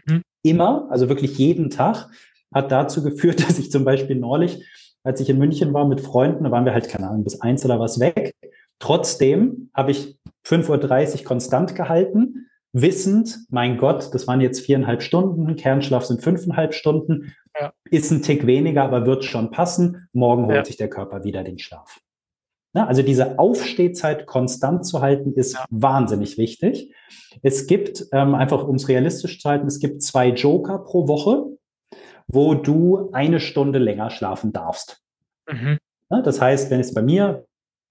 Mhm. 0.07 0.23
Immer, 0.43 0.89
also 0.91 1.09
wirklich 1.09 1.39
jeden 1.39 1.71
Tag, 1.71 2.11
hat 2.53 2.73
dazu 2.73 3.03
geführt, 3.03 3.41
dass 3.49 3.59
ich 3.59 3.71
zum 3.71 3.85
Beispiel 3.85 4.17
neulich, 4.17 4.65
als 5.05 5.21
ich 5.21 5.29
in 5.29 5.39
München 5.39 5.73
war 5.73 5.87
mit 5.87 6.01
Freunden, 6.01 6.45
da 6.45 6.51
waren 6.51 6.65
wir 6.65 6.75
halt, 6.75 6.89
keine 6.89 7.09
Ahnung, 7.09 7.25
bis 7.25 7.41
eins 7.41 7.65
oder 7.65 7.81
was 7.81 8.01
weg. 8.01 8.35
Trotzdem 8.79 9.71
habe 9.75 9.93
ich 9.93 10.19
5.30 10.47 11.21
Uhr 11.21 11.25
konstant 11.25 11.75
gehalten, 11.75 12.42
wissend, 12.73 13.39
mein 13.51 13.79
Gott, 13.79 14.15
das 14.15 14.27
waren 14.27 14.41
jetzt 14.41 14.61
viereinhalb 14.61 15.03
Stunden, 15.03 15.57
Kernschlaf 15.57 16.05
sind 16.05 16.23
fünfeinhalb 16.23 16.75
Stunden, 16.75 17.35
ja. 17.59 17.73
ist 17.91 18.11
ein 18.11 18.23
Tick 18.23 18.47
weniger, 18.47 18.85
aber 18.85 19.07
wird 19.07 19.25
schon 19.25 19.51
passen. 19.51 20.09
Morgen 20.13 20.47
holt 20.47 20.57
ja. 20.57 20.65
sich 20.65 20.77
der 20.77 20.89
Körper 20.89 21.25
wieder 21.25 21.45
den 21.45 21.59
Schlaf. 21.59 22.01
Na, 22.75 22.87
also 22.87 23.03
diese 23.03 23.39
Aufstehzeit 23.39 24.27
konstant 24.27 24.87
zu 24.87 25.03
halten, 25.03 25.35
ist 25.35 25.55
ja. 25.55 25.65
wahnsinnig 25.69 26.39
wichtig. 26.39 26.95
Es 27.43 27.67
gibt, 27.67 28.07
ähm, 28.13 28.35
einfach 28.35 28.67
um 28.67 28.77
es 28.77 28.89
realistisch 28.89 29.41
zu 29.41 29.49
halten, 29.49 29.67
es 29.67 29.79
gibt 29.79 30.03
zwei 30.03 30.29
Joker 30.29 30.79
pro 30.79 31.07
Woche, 31.07 31.45
wo 32.29 32.55
du 32.55 33.11
eine 33.13 33.41
Stunde 33.41 33.79
länger 33.79 34.11
schlafen 34.11 34.53
darfst. 34.53 35.03
Mhm. 35.51 35.79
Na, 36.09 36.23
das 36.23 36.41
heißt, 36.41 36.71
wenn 36.71 36.81
es 36.81 36.95
bei 36.95 37.03
mir 37.03 37.45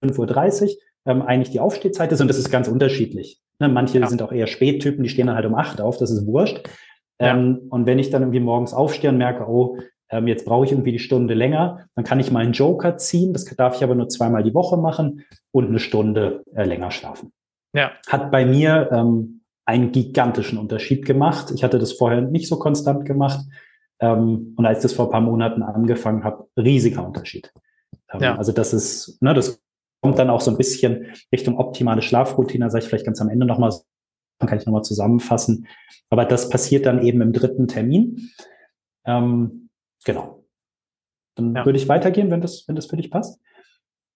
5.30 0.04 0.62
Uhr 0.62 0.76
ähm, 1.06 1.22
eigentlich 1.22 1.50
die 1.50 1.60
Aufstehzeit 1.60 2.10
ist, 2.10 2.20
und 2.20 2.28
das 2.28 2.38
ist 2.38 2.50
ganz 2.50 2.66
unterschiedlich. 2.66 3.41
Ne, 3.62 3.68
manche 3.68 4.00
ja. 4.00 4.08
sind 4.08 4.20
auch 4.22 4.32
eher 4.32 4.48
Spättypen, 4.48 5.04
die 5.04 5.08
stehen 5.08 5.28
dann 5.28 5.36
halt 5.36 5.46
um 5.46 5.54
8 5.54 5.80
auf, 5.80 5.96
das 5.98 6.10
ist 6.10 6.26
wurscht. 6.26 6.68
Ja. 7.20 7.32
Ähm, 7.32 7.68
und 7.70 7.86
wenn 7.86 8.00
ich 8.00 8.10
dann 8.10 8.22
irgendwie 8.22 8.40
morgens 8.40 8.74
aufstehe 8.74 9.10
und 9.10 9.18
merke, 9.18 9.48
oh, 9.48 9.78
ähm, 10.10 10.26
jetzt 10.26 10.44
brauche 10.44 10.64
ich 10.64 10.72
irgendwie 10.72 10.90
die 10.90 10.98
Stunde 10.98 11.34
länger, 11.34 11.86
dann 11.94 12.04
kann 12.04 12.18
ich 12.18 12.32
mal 12.32 12.40
einen 12.40 12.54
Joker 12.54 12.96
ziehen. 12.96 13.32
Das 13.32 13.44
darf 13.44 13.76
ich 13.76 13.84
aber 13.84 13.94
nur 13.94 14.08
zweimal 14.08 14.42
die 14.42 14.52
Woche 14.52 14.76
machen 14.76 15.24
und 15.52 15.68
eine 15.68 15.78
Stunde 15.78 16.42
äh, 16.56 16.64
länger 16.64 16.90
schlafen. 16.90 17.32
Ja. 17.72 17.92
Hat 18.08 18.32
bei 18.32 18.44
mir 18.44 18.90
ähm, 18.90 19.42
einen 19.64 19.92
gigantischen 19.92 20.58
Unterschied 20.58 21.06
gemacht. 21.06 21.52
Ich 21.54 21.62
hatte 21.62 21.78
das 21.78 21.92
vorher 21.92 22.20
nicht 22.20 22.48
so 22.48 22.58
konstant 22.58 23.04
gemacht. 23.04 23.46
Ähm, 24.00 24.54
und 24.56 24.66
als 24.66 24.78
ich 24.78 24.82
das 24.82 24.92
vor 24.94 25.04
ein 25.04 25.12
paar 25.12 25.20
Monaten 25.20 25.62
angefangen 25.62 26.24
habe, 26.24 26.48
riesiger 26.58 27.06
Unterschied. 27.06 27.52
Ähm, 28.12 28.22
ja. 28.22 28.36
Also 28.36 28.50
das 28.50 28.74
ist, 28.74 29.22
ne, 29.22 29.34
das 29.34 29.62
kommt 30.02 30.18
dann 30.18 30.30
auch 30.30 30.42
so 30.42 30.50
ein 30.50 30.58
bisschen 30.58 31.06
Richtung 31.32 31.56
optimale 31.56 32.02
Schlafroutine, 32.02 32.70
sage 32.70 32.84
ich 32.84 32.88
vielleicht 32.88 33.06
ganz 33.06 33.20
am 33.20 33.30
Ende 33.30 33.46
nochmal, 33.46 33.72
dann 34.38 34.48
kann 34.48 34.58
ich 34.58 34.66
nochmal 34.66 34.84
zusammenfassen. 34.84 35.66
Aber 36.10 36.26
das 36.26 36.50
passiert 36.50 36.84
dann 36.84 37.02
eben 37.02 37.22
im 37.22 37.32
dritten 37.32 37.68
Termin. 37.68 38.30
Ähm, 39.06 39.62
Genau. 40.04 40.44
Dann 41.36 41.54
ja. 41.54 41.64
würde 41.64 41.78
ich 41.78 41.88
weitergehen, 41.88 42.30
wenn 42.30 42.40
das, 42.40 42.66
wenn 42.66 42.76
das 42.76 42.86
für 42.86 42.96
dich 42.96 43.10
passt. 43.10 43.40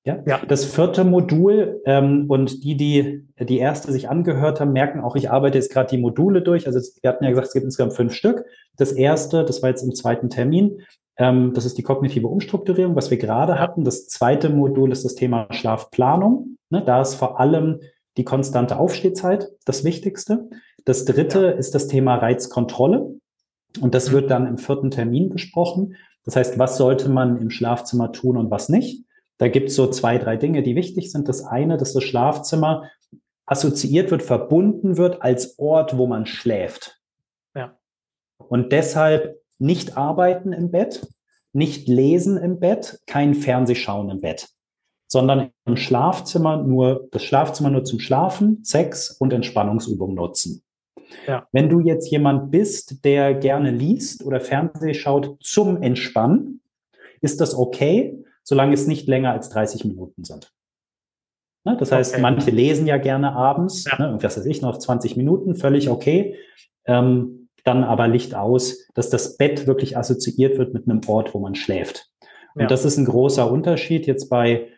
Ja. 0.04 0.22
ja. 0.26 0.40
Das 0.46 0.64
vierte 0.64 1.04
Modul 1.04 1.80
ähm, 1.84 2.26
und 2.28 2.62
die, 2.62 2.76
die 2.76 3.26
die 3.40 3.58
erste 3.58 3.90
sich 3.90 4.08
angehört 4.08 4.60
haben, 4.60 4.72
merken 4.72 5.00
auch, 5.00 5.16
ich 5.16 5.30
arbeite 5.30 5.58
jetzt 5.58 5.72
gerade 5.72 5.88
die 5.88 6.00
Module 6.00 6.42
durch. 6.42 6.66
Also 6.66 6.80
wir 7.00 7.10
hatten 7.10 7.24
ja 7.24 7.30
gesagt, 7.30 7.48
es 7.48 7.52
gibt 7.54 7.64
insgesamt 7.64 7.94
fünf 7.94 8.12
Stück. 8.12 8.44
Das 8.76 8.92
erste, 8.92 9.44
das 9.44 9.62
war 9.62 9.70
jetzt 9.70 9.82
im 9.82 9.94
zweiten 9.94 10.30
Termin, 10.30 10.82
ähm, 11.18 11.52
das 11.54 11.64
ist 11.64 11.78
die 11.78 11.82
kognitive 11.82 12.28
Umstrukturierung, 12.28 12.94
was 12.94 13.10
wir 13.10 13.18
gerade 13.18 13.58
hatten. 13.58 13.84
Das 13.84 14.06
zweite 14.06 14.50
Modul 14.50 14.92
ist 14.92 15.04
das 15.04 15.14
Thema 15.14 15.46
Schlafplanung. 15.50 16.58
Ne, 16.70 16.82
da 16.82 17.00
ist 17.00 17.14
vor 17.14 17.40
allem 17.40 17.80
die 18.16 18.24
konstante 18.24 18.78
Aufstehzeit 18.78 19.48
das 19.64 19.84
Wichtigste. 19.84 20.48
Das 20.84 21.04
dritte 21.04 21.42
ja. 21.42 21.50
ist 21.50 21.74
das 21.74 21.88
Thema 21.88 22.16
Reizkontrolle. 22.16 23.14
Und 23.80 23.94
das 23.94 24.12
wird 24.12 24.30
dann 24.30 24.46
im 24.46 24.58
vierten 24.58 24.90
Termin 24.90 25.28
besprochen. 25.28 25.96
Das 26.24 26.36
heißt, 26.36 26.58
was 26.58 26.76
sollte 26.76 27.08
man 27.08 27.38
im 27.38 27.50
Schlafzimmer 27.50 28.12
tun 28.12 28.36
und 28.36 28.50
was 28.50 28.68
nicht? 28.68 29.04
Da 29.38 29.48
gibt 29.48 29.68
es 29.68 29.76
so 29.76 29.88
zwei, 29.88 30.18
drei 30.18 30.36
Dinge, 30.36 30.62
die 30.62 30.76
wichtig 30.76 31.12
sind. 31.12 31.28
Das 31.28 31.44
eine, 31.44 31.76
dass 31.76 31.92
das 31.92 32.04
Schlafzimmer 32.04 32.90
assoziiert 33.44 34.10
wird, 34.10 34.22
verbunden 34.22 34.96
wird 34.96 35.22
als 35.22 35.58
Ort, 35.58 35.96
wo 35.96 36.06
man 36.06 36.26
schläft. 36.26 37.00
Ja. 37.54 37.78
Und 38.38 38.72
deshalb 38.72 39.40
nicht 39.58 39.96
arbeiten 39.96 40.52
im 40.52 40.70
Bett, 40.70 41.06
nicht 41.52 41.88
lesen 41.88 42.36
im 42.36 42.60
Bett, 42.60 43.00
kein 43.06 43.34
Fernsehschauen 43.34 44.10
im 44.10 44.20
Bett, 44.20 44.48
sondern 45.08 45.50
im 45.64 45.76
Schlafzimmer 45.76 46.62
nur, 46.62 47.08
das 47.12 47.24
Schlafzimmer 47.24 47.70
nur 47.70 47.84
zum 47.84 47.98
Schlafen, 47.98 48.60
Sex 48.62 49.10
und 49.10 49.32
Entspannungsübungen 49.32 50.14
nutzen. 50.14 50.62
Ja. 51.26 51.46
Wenn 51.52 51.68
du 51.68 51.80
jetzt 51.80 52.10
jemand 52.10 52.50
bist, 52.50 53.04
der 53.04 53.34
gerne 53.34 53.70
liest 53.70 54.24
oder 54.24 54.40
Fernseh 54.40 54.94
schaut 54.94 55.36
zum 55.40 55.82
Entspannen, 55.82 56.60
ist 57.20 57.40
das 57.40 57.54
okay, 57.54 58.22
solange 58.42 58.74
es 58.74 58.86
nicht 58.86 59.06
länger 59.08 59.32
als 59.32 59.48
30 59.48 59.84
Minuten 59.84 60.24
sind. 60.24 60.52
Ne? 61.64 61.76
Das 61.78 61.90
heißt, 61.90 62.14
okay. 62.14 62.22
manche 62.22 62.50
lesen 62.50 62.86
ja 62.86 62.96
gerne 62.96 63.32
abends, 63.32 63.84
ja. 63.84 63.98
ne, 63.98 64.18
was 64.20 64.36
weiß 64.36 64.46
ich, 64.46 64.62
noch 64.62 64.78
20 64.78 65.16
Minuten, 65.16 65.56
völlig 65.56 65.88
okay. 65.88 66.36
Ähm, 66.84 67.45
dann 67.66 67.84
aber 67.84 68.08
Licht 68.08 68.34
aus, 68.34 68.88
dass 68.94 69.10
das 69.10 69.36
Bett 69.36 69.66
wirklich 69.66 69.96
assoziiert 69.96 70.58
wird 70.58 70.72
mit 70.72 70.88
einem 70.88 71.00
Ort, 71.06 71.34
wo 71.34 71.40
man 71.40 71.54
schläft. 71.54 72.08
Und 72.54 72.62
ja. 72.62 72.66
das 72.68 72.84
ist 72.84 72.96
ein 72.96 73.04
großer 73.04 73.50
Unterschied 73.50 74.06
jetzt 74.06 74.28
bei, 74.28 74.68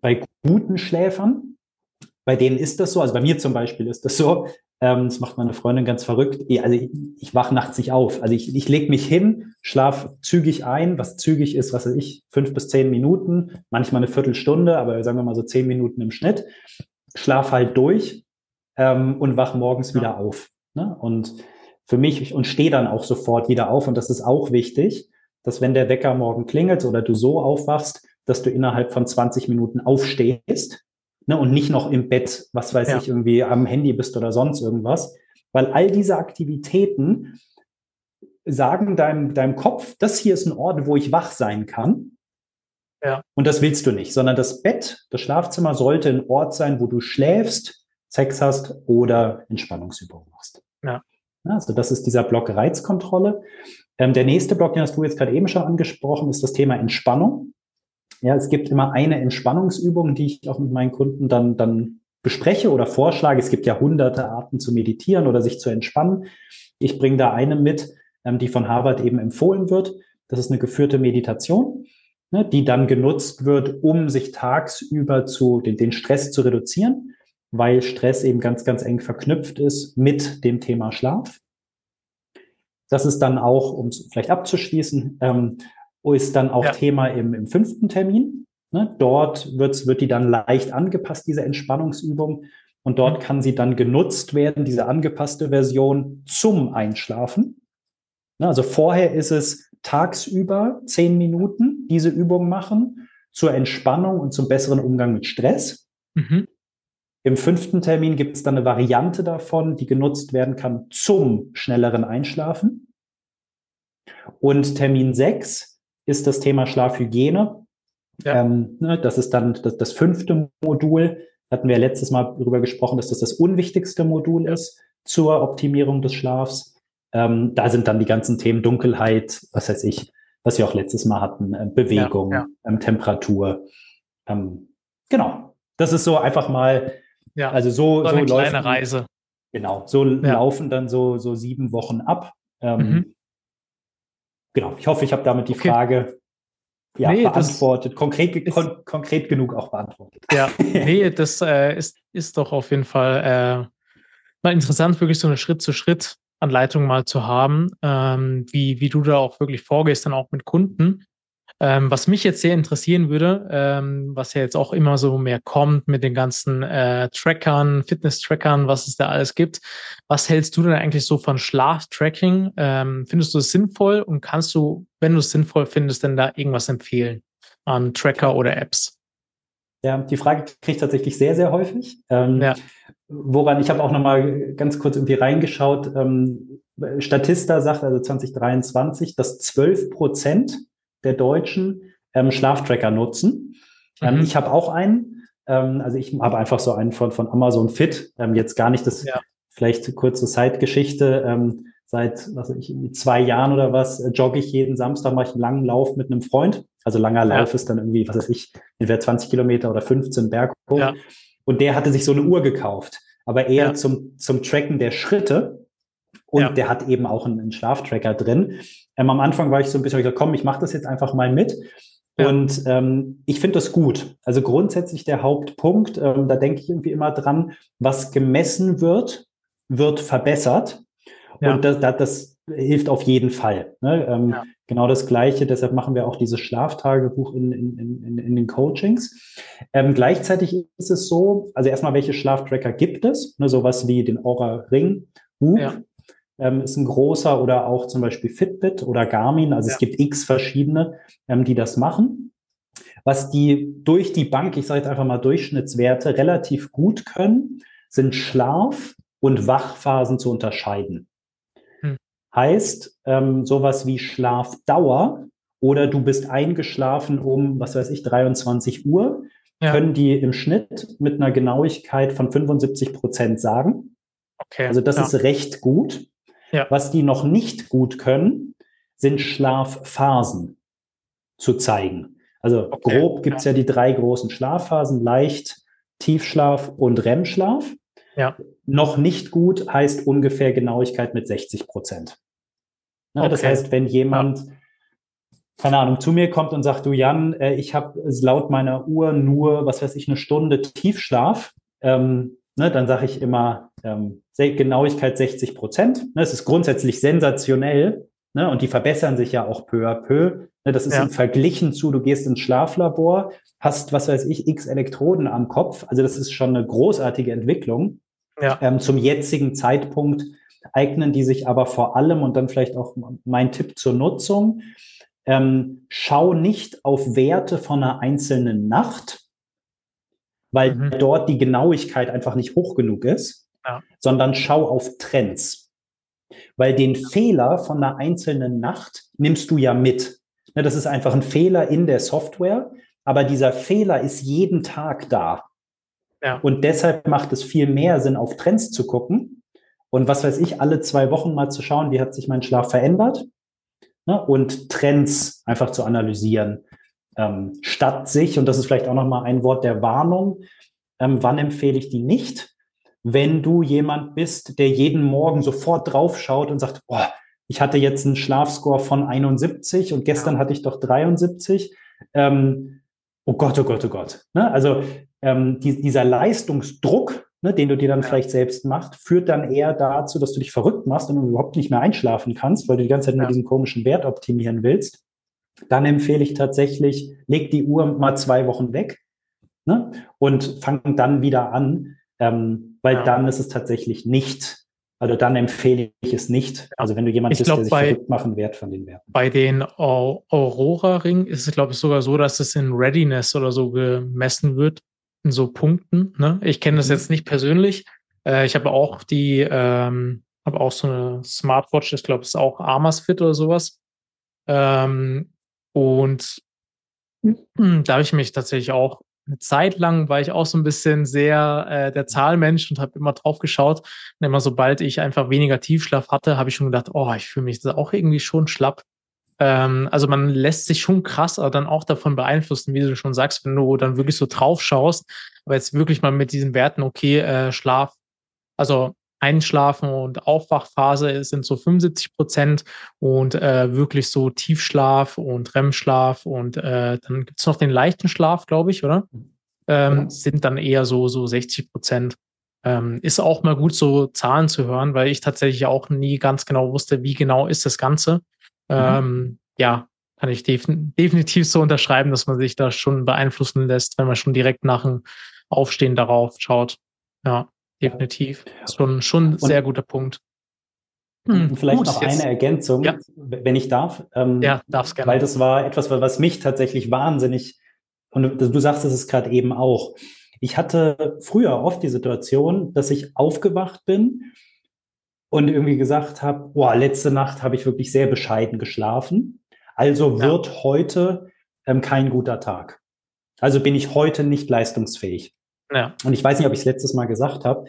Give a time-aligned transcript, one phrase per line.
[0.00, 1.56] bei guten Schläfern.
[2.24, 4.46] Bei denen ist das so, also bei mir zum Beispiel ist das so,
[4.80, 6.44] ähm, das macht meine Freundin ganz verrückt.
[6.62, 8.22] Also ich, ich wach nachts nicht auf.
[8.22, 12.24] Also ich, ich lege mich hin, schlaf zügig ein, was zügig ist, was weiß ich,
[12.30, 16.10] fünf bis zehn Minuten, manchmal eine Viertelstunde, aber sagen wir mal so zehn Minuten im
[16.10, 16.44] Schnitt.
[17.14, 18.24] Schlaf halt durch
[18.76, 20.00] ähm, und wach morgens ja.
[20.00, 20.50] wieder auf.
[20.74, 20.96] Ne?
[21.00, 21.34] Und
[21.86, 23.88] für mich und stehe dann auch sofort wieder auf.
[23.88, 25.08] Und das ist auch wichtig,
[25.42, 29.48] dass wenn der Wecker morgen klingelt oder du so aufwachst, dass du innerhalb von 20
[29.48, 30.84] Minuten aufstehst
[31.26, 32.98] ne, und nicht noch im Bett, was weiß ja.
[32.98, 35.16] ich, irgendwie am Handy bist oder sonst irgendwas.
[35.52, 37.38] Weil all diese Aktivitäten
[38.44, 42.18] sagen deinem, deinem Kopf, das hier ist ein Ort, wo ich wach sein kann.
[43.04, 43.22] Ja.
[43.34, 46.86] Und das willst du nicht, sondern das Bett, das Schlafzimmer sollte ein Ort sein, wo
[46.86, 50.62] du schläfst, Sex hast oder Entspannungsübungen machst.
[50.82, 51.02] Ja.
[51.50, 53.42] Also das ist dieser Block Reizkontrolle.
[53.98, 56.76] Ähm, der nächste Block, den hast du jetzt gerade eben schon angesprochen, ist das Thema
[56.76, 57.52] Entspannung.
[58.22, 62.72] Ja, es gibt immer eine Entspannungsübung, die ich auch mit meinen Kunden dann, dann bespreche
[62.72, 63.40] oder vorschlage.
[63.40, 66.24] Es gibt ja hunderte Arten zu meditieren oder sich zu entspannen.
[66.78, 69.94] Ich bringe da eine mit, ähm, die von Harvard eben empfohlen wird.
[70.28, 71.86] Das ist eine geführte Meditation,
[72.30, 77.14] ne, die dann genutzt wird, um sich tagsüber zu, den, den Stress zu reduzieren,
[77.58, 81.40] weil Stress eben ganz, ganz eng verknüpft ist mit dem Thema Schlaf.
[82.88, 85.58] Das ist dann auch, um es vielleicht abzuschließen, ähm,
[86.04, 86.70] ist dann auch ja.
[86.70, 88.46] Thema im, im fünften Termin.
[88.72, 88.94] Ne?
[88.98, 92.44] Dort wird, wird die dann leicht angepasst, diese Entspannungsübung.
[92.84, 93.22] Und dort mhm.
[93.22, 97.60] kann sie dann genutzt werden, diese angepasste Version zum Einschlafen.
[98.38, 98.46] Ne?
[98.46, 103.08] Also vorher ist es tagsüber zehn Minuten diese Übung machen.
[103.32, 105.86] zur Entspannung und zum besseren Umgang mit Stress.
[106.14, 106.48] Mhm.
[107.26, 112.04] Im fünften Termin gibt es dann eine Variante davon, die genutzt werden kann zum schnelleren
[112.04, 112.86] Einschlafen.
[114.38, 117.66] Und Termin sechs ist das Thema Schlafhygiene.
[118.22, 118.42] Ja.
[118.42, 121.26] Ähm, ne, das ist dann das, das fünfte Modul.
[121.50, 126.14] Hatten wir letztes Mal darüber gesprochen, dass das das unwichtigste Modul ist zur Optimierung des
[126.14, 126.76] Schlafs.
[127.12, 130.12] Ähm, da sind dann die ganzen Themen Dunkelheit, was weiß ich,
[130.44, 132.46] was wir auch letztes Mal hatten, äh, Bewegung, ja, ja.
[132.70, 133.64] Ähm, Temperatur.
[134.28, 134.76] Ähm,
[135.08, 135.56] genau.
[135.76, 136.92] Das ist so einfach mal,
[137.36, 139.06] ja, also so, so, so eine läuft, kleine Reise.
[139.52, 142.32] Genau, so laufen dann so, so sieben Wochen ab.
[142.60, 143.14] Ähm, mhm.
[144.54, 145.68] Genau, ich hoffe, ich habe damit die okay.
[145.68, 146.18] Frage
[146.98, 150.24] ja, nee, beantwortet, konkret, ist, kon konkret genug auch beantwortet.
[150.32, 153.68] Ja, nee, das äh, ist, ist doch auf jeden Fall äh,
[154.42, 159.40] mal interessant, wirklich so eine Schritt-zu-Schritt-Anleitung mal zu haben, ähm, wie, wie du da auch
[159.40, 161.04] wirklich vorgehst, dann auch mit Kunden.
[161.58, 165.40] Ähm, was mich jetzt sehr interessieren würde, ähm, was ja jetzt auch immer so mehr
[165.42, 169.60] kommt mit den ganzen äh, Trackern, Fitness-Trackern, was es da alles gibt.
[170.06, 172.52] Was hältst du denn eigentlich so von Schlaftracking?
[172.58, 176.32] Ähm, findest du es sinnvoll und kannst du, wenn du es sinnvoll findest, denn da
[176.36, 177.22] irgendwas empfehlen
[177.64, 178.98] an Tracker oder Apps?
[179.82, 182.02] Ja, die Frage kriege ich tatsächlich sehr, sehr häufig.
[182.10, 182.54] Ähm, ja.
[183.08, 185.90] Woran ich habe auch noch mal ganz kurz irgendwie reingeschaut.
[185.96, 186.60] Ähm,
[186.98, 190.58] Statista sagt also 2023, dass 12 Prozent
[191.06, 193.56] der Deutschen ähm, Schlaftracker nutzen.
[194.02, 194.22] Ähm, mhm.
[194.22, 195.24] Ich habe auch einen.
[195.46, 198.12] Ähm, also ich habe einfach so einen von, von Amazon Fit.
[198.18, 199.20] Ähm, jetzt gar nicht das, ja.
[199.48, 201.54] vielleicht kurze Zeitgeschichte.
[201.88, 205.40] Seit was ich, zwei Jahren oder was äh, jogge ich jeden Samstag, mache ich einen
[205.40, 206.64] langen Lauf mit einem Freund.
[206.84, 207.54] Also langer Lauf ja.
[207.54, 210.78] ist dann irgendwie, was weiß ich, entweder 20 Kilometer oder 15 Berg hoch.
[210.78, 210.94] Ja.
[211.44, 215.66] Und der hatte sich so eine Uhr gekauft, aber eher zum, zum Tracken der Schritte.
[216.26, 218.58] Und der hat eben auch einen, einen Schlaftracker drin.
[218.96, 220.86] Ähm, am Anfang war ich so ein bisschen, ich gesagt, komm, ich mache das jetzt
[220.86, 221.56] einfach mal mit.
[222.18, 222.28] Ja.
[222.28, 224.16] Und ähm, ich finde das gut.
[224.24, 229.26] Also grundsätzlich der Hauptpunkt, ähm, da denke ich irgendwie immer dran, was gemessen wird,
[229.68, 230.82] wird verbessert.
[231.40, 231.54] Ja.
[231.54, 233.74] Und das, das, das, hilft auf jeden Fall.
[233.80, 234.06] Ne?
[234.06, 234.44] Ähm, ja.
[234.68, 239.36] Genau das Gleiche, deshalb machen wir auch dieses Schlaftagebuch in, in, in, in den Coachings.
[239.72, 243.36] Ähm, gleichzeitig ist es so, also erstmal, welche Schlaftracker gibt es?
[243.38, 245.08] Ne, sowas wie den Aura Ring,
[245.40, 245.58] Whoop,
[246.38, 249.52] ähm, ist ein großer oder auch zum Beispiel Fitbit oder Garmin.
[249.52, 249.74] Also ja.
[249.74, 252.32] es gibt x verschiedene, ähm, die das machen.
[253.04, 258.14] Was die durch die Bank, ich sage jetzt einfach mal Durchschnittswerte, relativ gut können, sind
[258.14, 261.08] Schlaf und Wachphasen zu unterscheiden.
[261.80, 261.96] Hm.
[262.34, 265.28] Heißt, ähm, sowas wie Schlafdauer
[265.60, 269.24] oder du bist eingeschlafen um, was weiß ich, 23 Uhr,
[269.60, 269.72] ja.
[269.72, 273.96] können die im Schnitt mit einer Genauigkeit von 75 Prozent sagen.
[274.38, 274.66] Okay.
[274.66, 275.04] Also das ja.
[275.04, 276.06] ist recht gut.
[276.52, 276.66] Ja.
[276.70, 278.54] Was die noch nicht gut können,
[278.96, 280.58] sind Schlafphasen
[281.38, 282.16] zu zeigen.
[282.40, 283.00] Also okay.
[283.00, 283.52] grob gibt's ja.
[283.52, 285.58] ja die drei großen Schlafphasen, leicht,
[285.98, 287.64] Tiefschlaf und REM-Schlaf.
[288.16, 288.36] Ja.
[288.64, 292.18] Noch nicht gut heißt ungefähr Genauigkeit mit 60 Prozent.
[293.14, 293.30] Ja, okay.
[293.30, 294.52] Das heißt, wenn jemand, ja.
[295.58, 299.12] keine Ahnung, zu mir kommt und sagt, du Jan, äh, ich habe laut meiner Uhr
[299.12, 305.16] nur, was weiß ich, eine Stunde Tiefschlaf, ähm, ne, dann sage ich immer ähm, Genauigkeit
[305.16, 306.14] 60 Prozent.
[306.14, 310.48] Ne, es ist grundsätzlich sensationell ne, und die verbessern sich ja auch peu à peu.
[310.64, 311.02] Ne, das ist ja.
[311.02, 315.84] im Verglichen zu, du gehst ins Schlaflabor, hast, was weiß ich, x Elektroden am Kopf.
[315.88, 318.00] Also das ist schon eine großartige Entwicklung.
[318.40, 318.58] Ja.
[318.60, 320.22] Ähm, zum jetzigen Zeitpunkt
[320.72, 324.60] eignen die sich aber vor allem und dann vielleicht auch mein Tipp zur Nutzung.
[325.24, 329.26] Ähm, schau nicht auf Werte von einer einzelnen Nacht,
[330.52, 330.90] weil mhm.
[330.98, 333.82] dort die Genauigkeit einfach nicht hoch genug ist, ja.
[333.98, 335.72] sondern schau auf Trends.
[336.56, 340.18] Weil den Fehler von einer einzelnen Nacht nimmst du ja mit.
[340.54, 342.72] Ne, das ist einfach ein Fehler in der Software,
[343.04, 345.44] aber dieser Fehler ist jeden Tag da.
[346.22, 346.38] Ja.
[346.40, 349.42] Und deshalb macht es viel mehr Sinn, auf Trends zu gucken
[349.90, 352.70] und was weiß ich, alle zwei Wochen mal zu schauen, wie hat sich mein Schlaf
[352.70, 353.24] verändert
[354.06, 356.64] ne, und Trends einfach zu analysieren
[357.16, 360.42] ähm, statt sich, und das ist vielleicht auch nochmal ein Wort der Warnung,
[360.98, 362.54] ähm, wann empfehle ich die nicht?
[363.08, 366.98] Wenn du jemand bist, der jeden Morgen sofort draufschaut und sagt, oh,
[367.48, 370.40] ich hatte jetzt einen Schlafscore von 71 und gestern ja.
[370.40, 371.74] hatte ich doch 73.
[372.14, 372.80] Ähm,
[373.24, 374.24] oh Gott, oh Gott, oh Gott.
[374.34, 374.50] Ne?
[374.50, 374.82] Also
[375.22, 378.08] ähm, die, dieser Leistungsdruck, ne, den du dir dann ja.
[378.08, 381.70] vielleicht selbst machst, führt dann eher dazu, dass du dich verrückt machst und überhaupt nicht
[381.70, 383.22] mehr einschlafen kannst, weil du die ganze Zeit ja.
[383.22, 385.06] nur diesen komischen Wert optimieren willst
[385.68, 389.02] dann empfehle ich tatsächlich, leg die Uhr mal zwei Wochen weg
[389.64, 389.92] ne?
[390.18, 393.02] und fang dann wieder an, ähm, weil ja.
[393.02, 394.64] dann ist es tatsächlich nicht
[394.98, 396.70] Also dann empfehle ich es nicht.
[396.78, 398.86] Also wenn du jemand Ich bist, glaub, der sich bei- verrückt machen wird von den
[398.86, 399.12] Werten.
[399.12, 403.52] Bei den Au- Aurora-Ringen ist es, glaube ich, sogar so, dass es in Readiness oder
[403.52, 404.80] so gemessen wird,
[405.24, 406.14] in so Punkten.
[406.18, 406.40] Ne?
[406.42, 406.92] Ich kenne das Mhm.
[406.94, 407.84] jetzt nicht persönlich.
[408.26, 412.36] Äh, ich habe auch die, ähm, habe auch so eine Smartwatch, ich glaube, es ist
[412.36, 413.78] auch Armasfit oder sowas.
[414.46, 415.32] Ähm,
[415.74, 416.40] und
[417.56, 421.04] da habe ich mich tatsächlich auch eine Zeit lang war ich auch so ein bisschen
[421.04, 423.80] sehr äh, der Zahlmensch und habe immer drauf geschaut.
[423.80, 427.44] Und immer sobald ich einfach weniger Tiefschlaf hatte, habe ich schon gedacht, oh, ich fühle
[427.44, 428.82] mich da auch irgendwie schon schlapp.
[429.38, 433.14] Ähm, also man lässt sich schon krass aber dann auch davon beeinflussen, wie du schon
[433.14, 435.04] sagst, wenn du dann wirklich so drauf schaust,
[435.44, 437.94] aber jetzt wirklich mal mit diesen Werten, okay, äh, Schlaf,
[438.56, 442.64] also Einschlafen und Aufwachphase sind so 75 Prozent
[442.98, 448.46] und äh, wirklich so Tiefschlaf und REM-Schlaf und äh, dann gibt's noch den leichten Schlaf,
[448.46, 449.04] glaube ich, oder?
[449.68, 450.10] Ähm, Ja.
[450.10, 452.16] Sind dann eher so, so 60 Prozent.
[452.64, 456.46] Ähm, ist auch mal gut, so Zahlen zu hören, weil ich tatsächlich auch nie ganz
[456.46, 458.20] genau wusste, wie genau ist das Ganze.
[458.68, 463.98] Ähm, ja, kann ich defin definitiv so unterschreiben, dass man sich da schon beeinflussen lässt,
[463.98, 465.04] wenn man schon direkt nach dem
[465.48, 466.78] Aufstehen darauf schaut.
[467.24, 467.48] Ja,
[467.82, 468.44] definitiv.
[468.74, 470.20] Schon, schon ein sehr guter Punkt.
[471.28, 472.96] Hm, Und vielleicht gut, noch jetzt- eine Ergänzung, Ja.
[473.16, 474.06] wenn ich darf.
[474.14, 475.10] Ähm, Ja, darf's gerne.
[475.10, 477.58] Weil das war etwas, was mich tatsächlich wahnsinnig,
[478.10, 479.94] und du sagst es ist gerade eben auch.
[480.40, 484.32] Ich hatte früher oft die Situation, dass ich aufgewacht bin
[485.30, 489.42] und irgendwie gesagt habe, boah, letzte Nacht habe ich wirklich sehr bescheiden geschlafen.
[489.74, 490.22] Also Ja.
[490.30, 491.28] wird heute
[491.66, 492.80] ähm, kein guter Tag.
[493.40, 495.34] Also bin ich heute nicht leistungsfähig.
[495.72, 497.66] Ja, Und ich weiß nicht, ob ich es letztes Mal gesagt habe.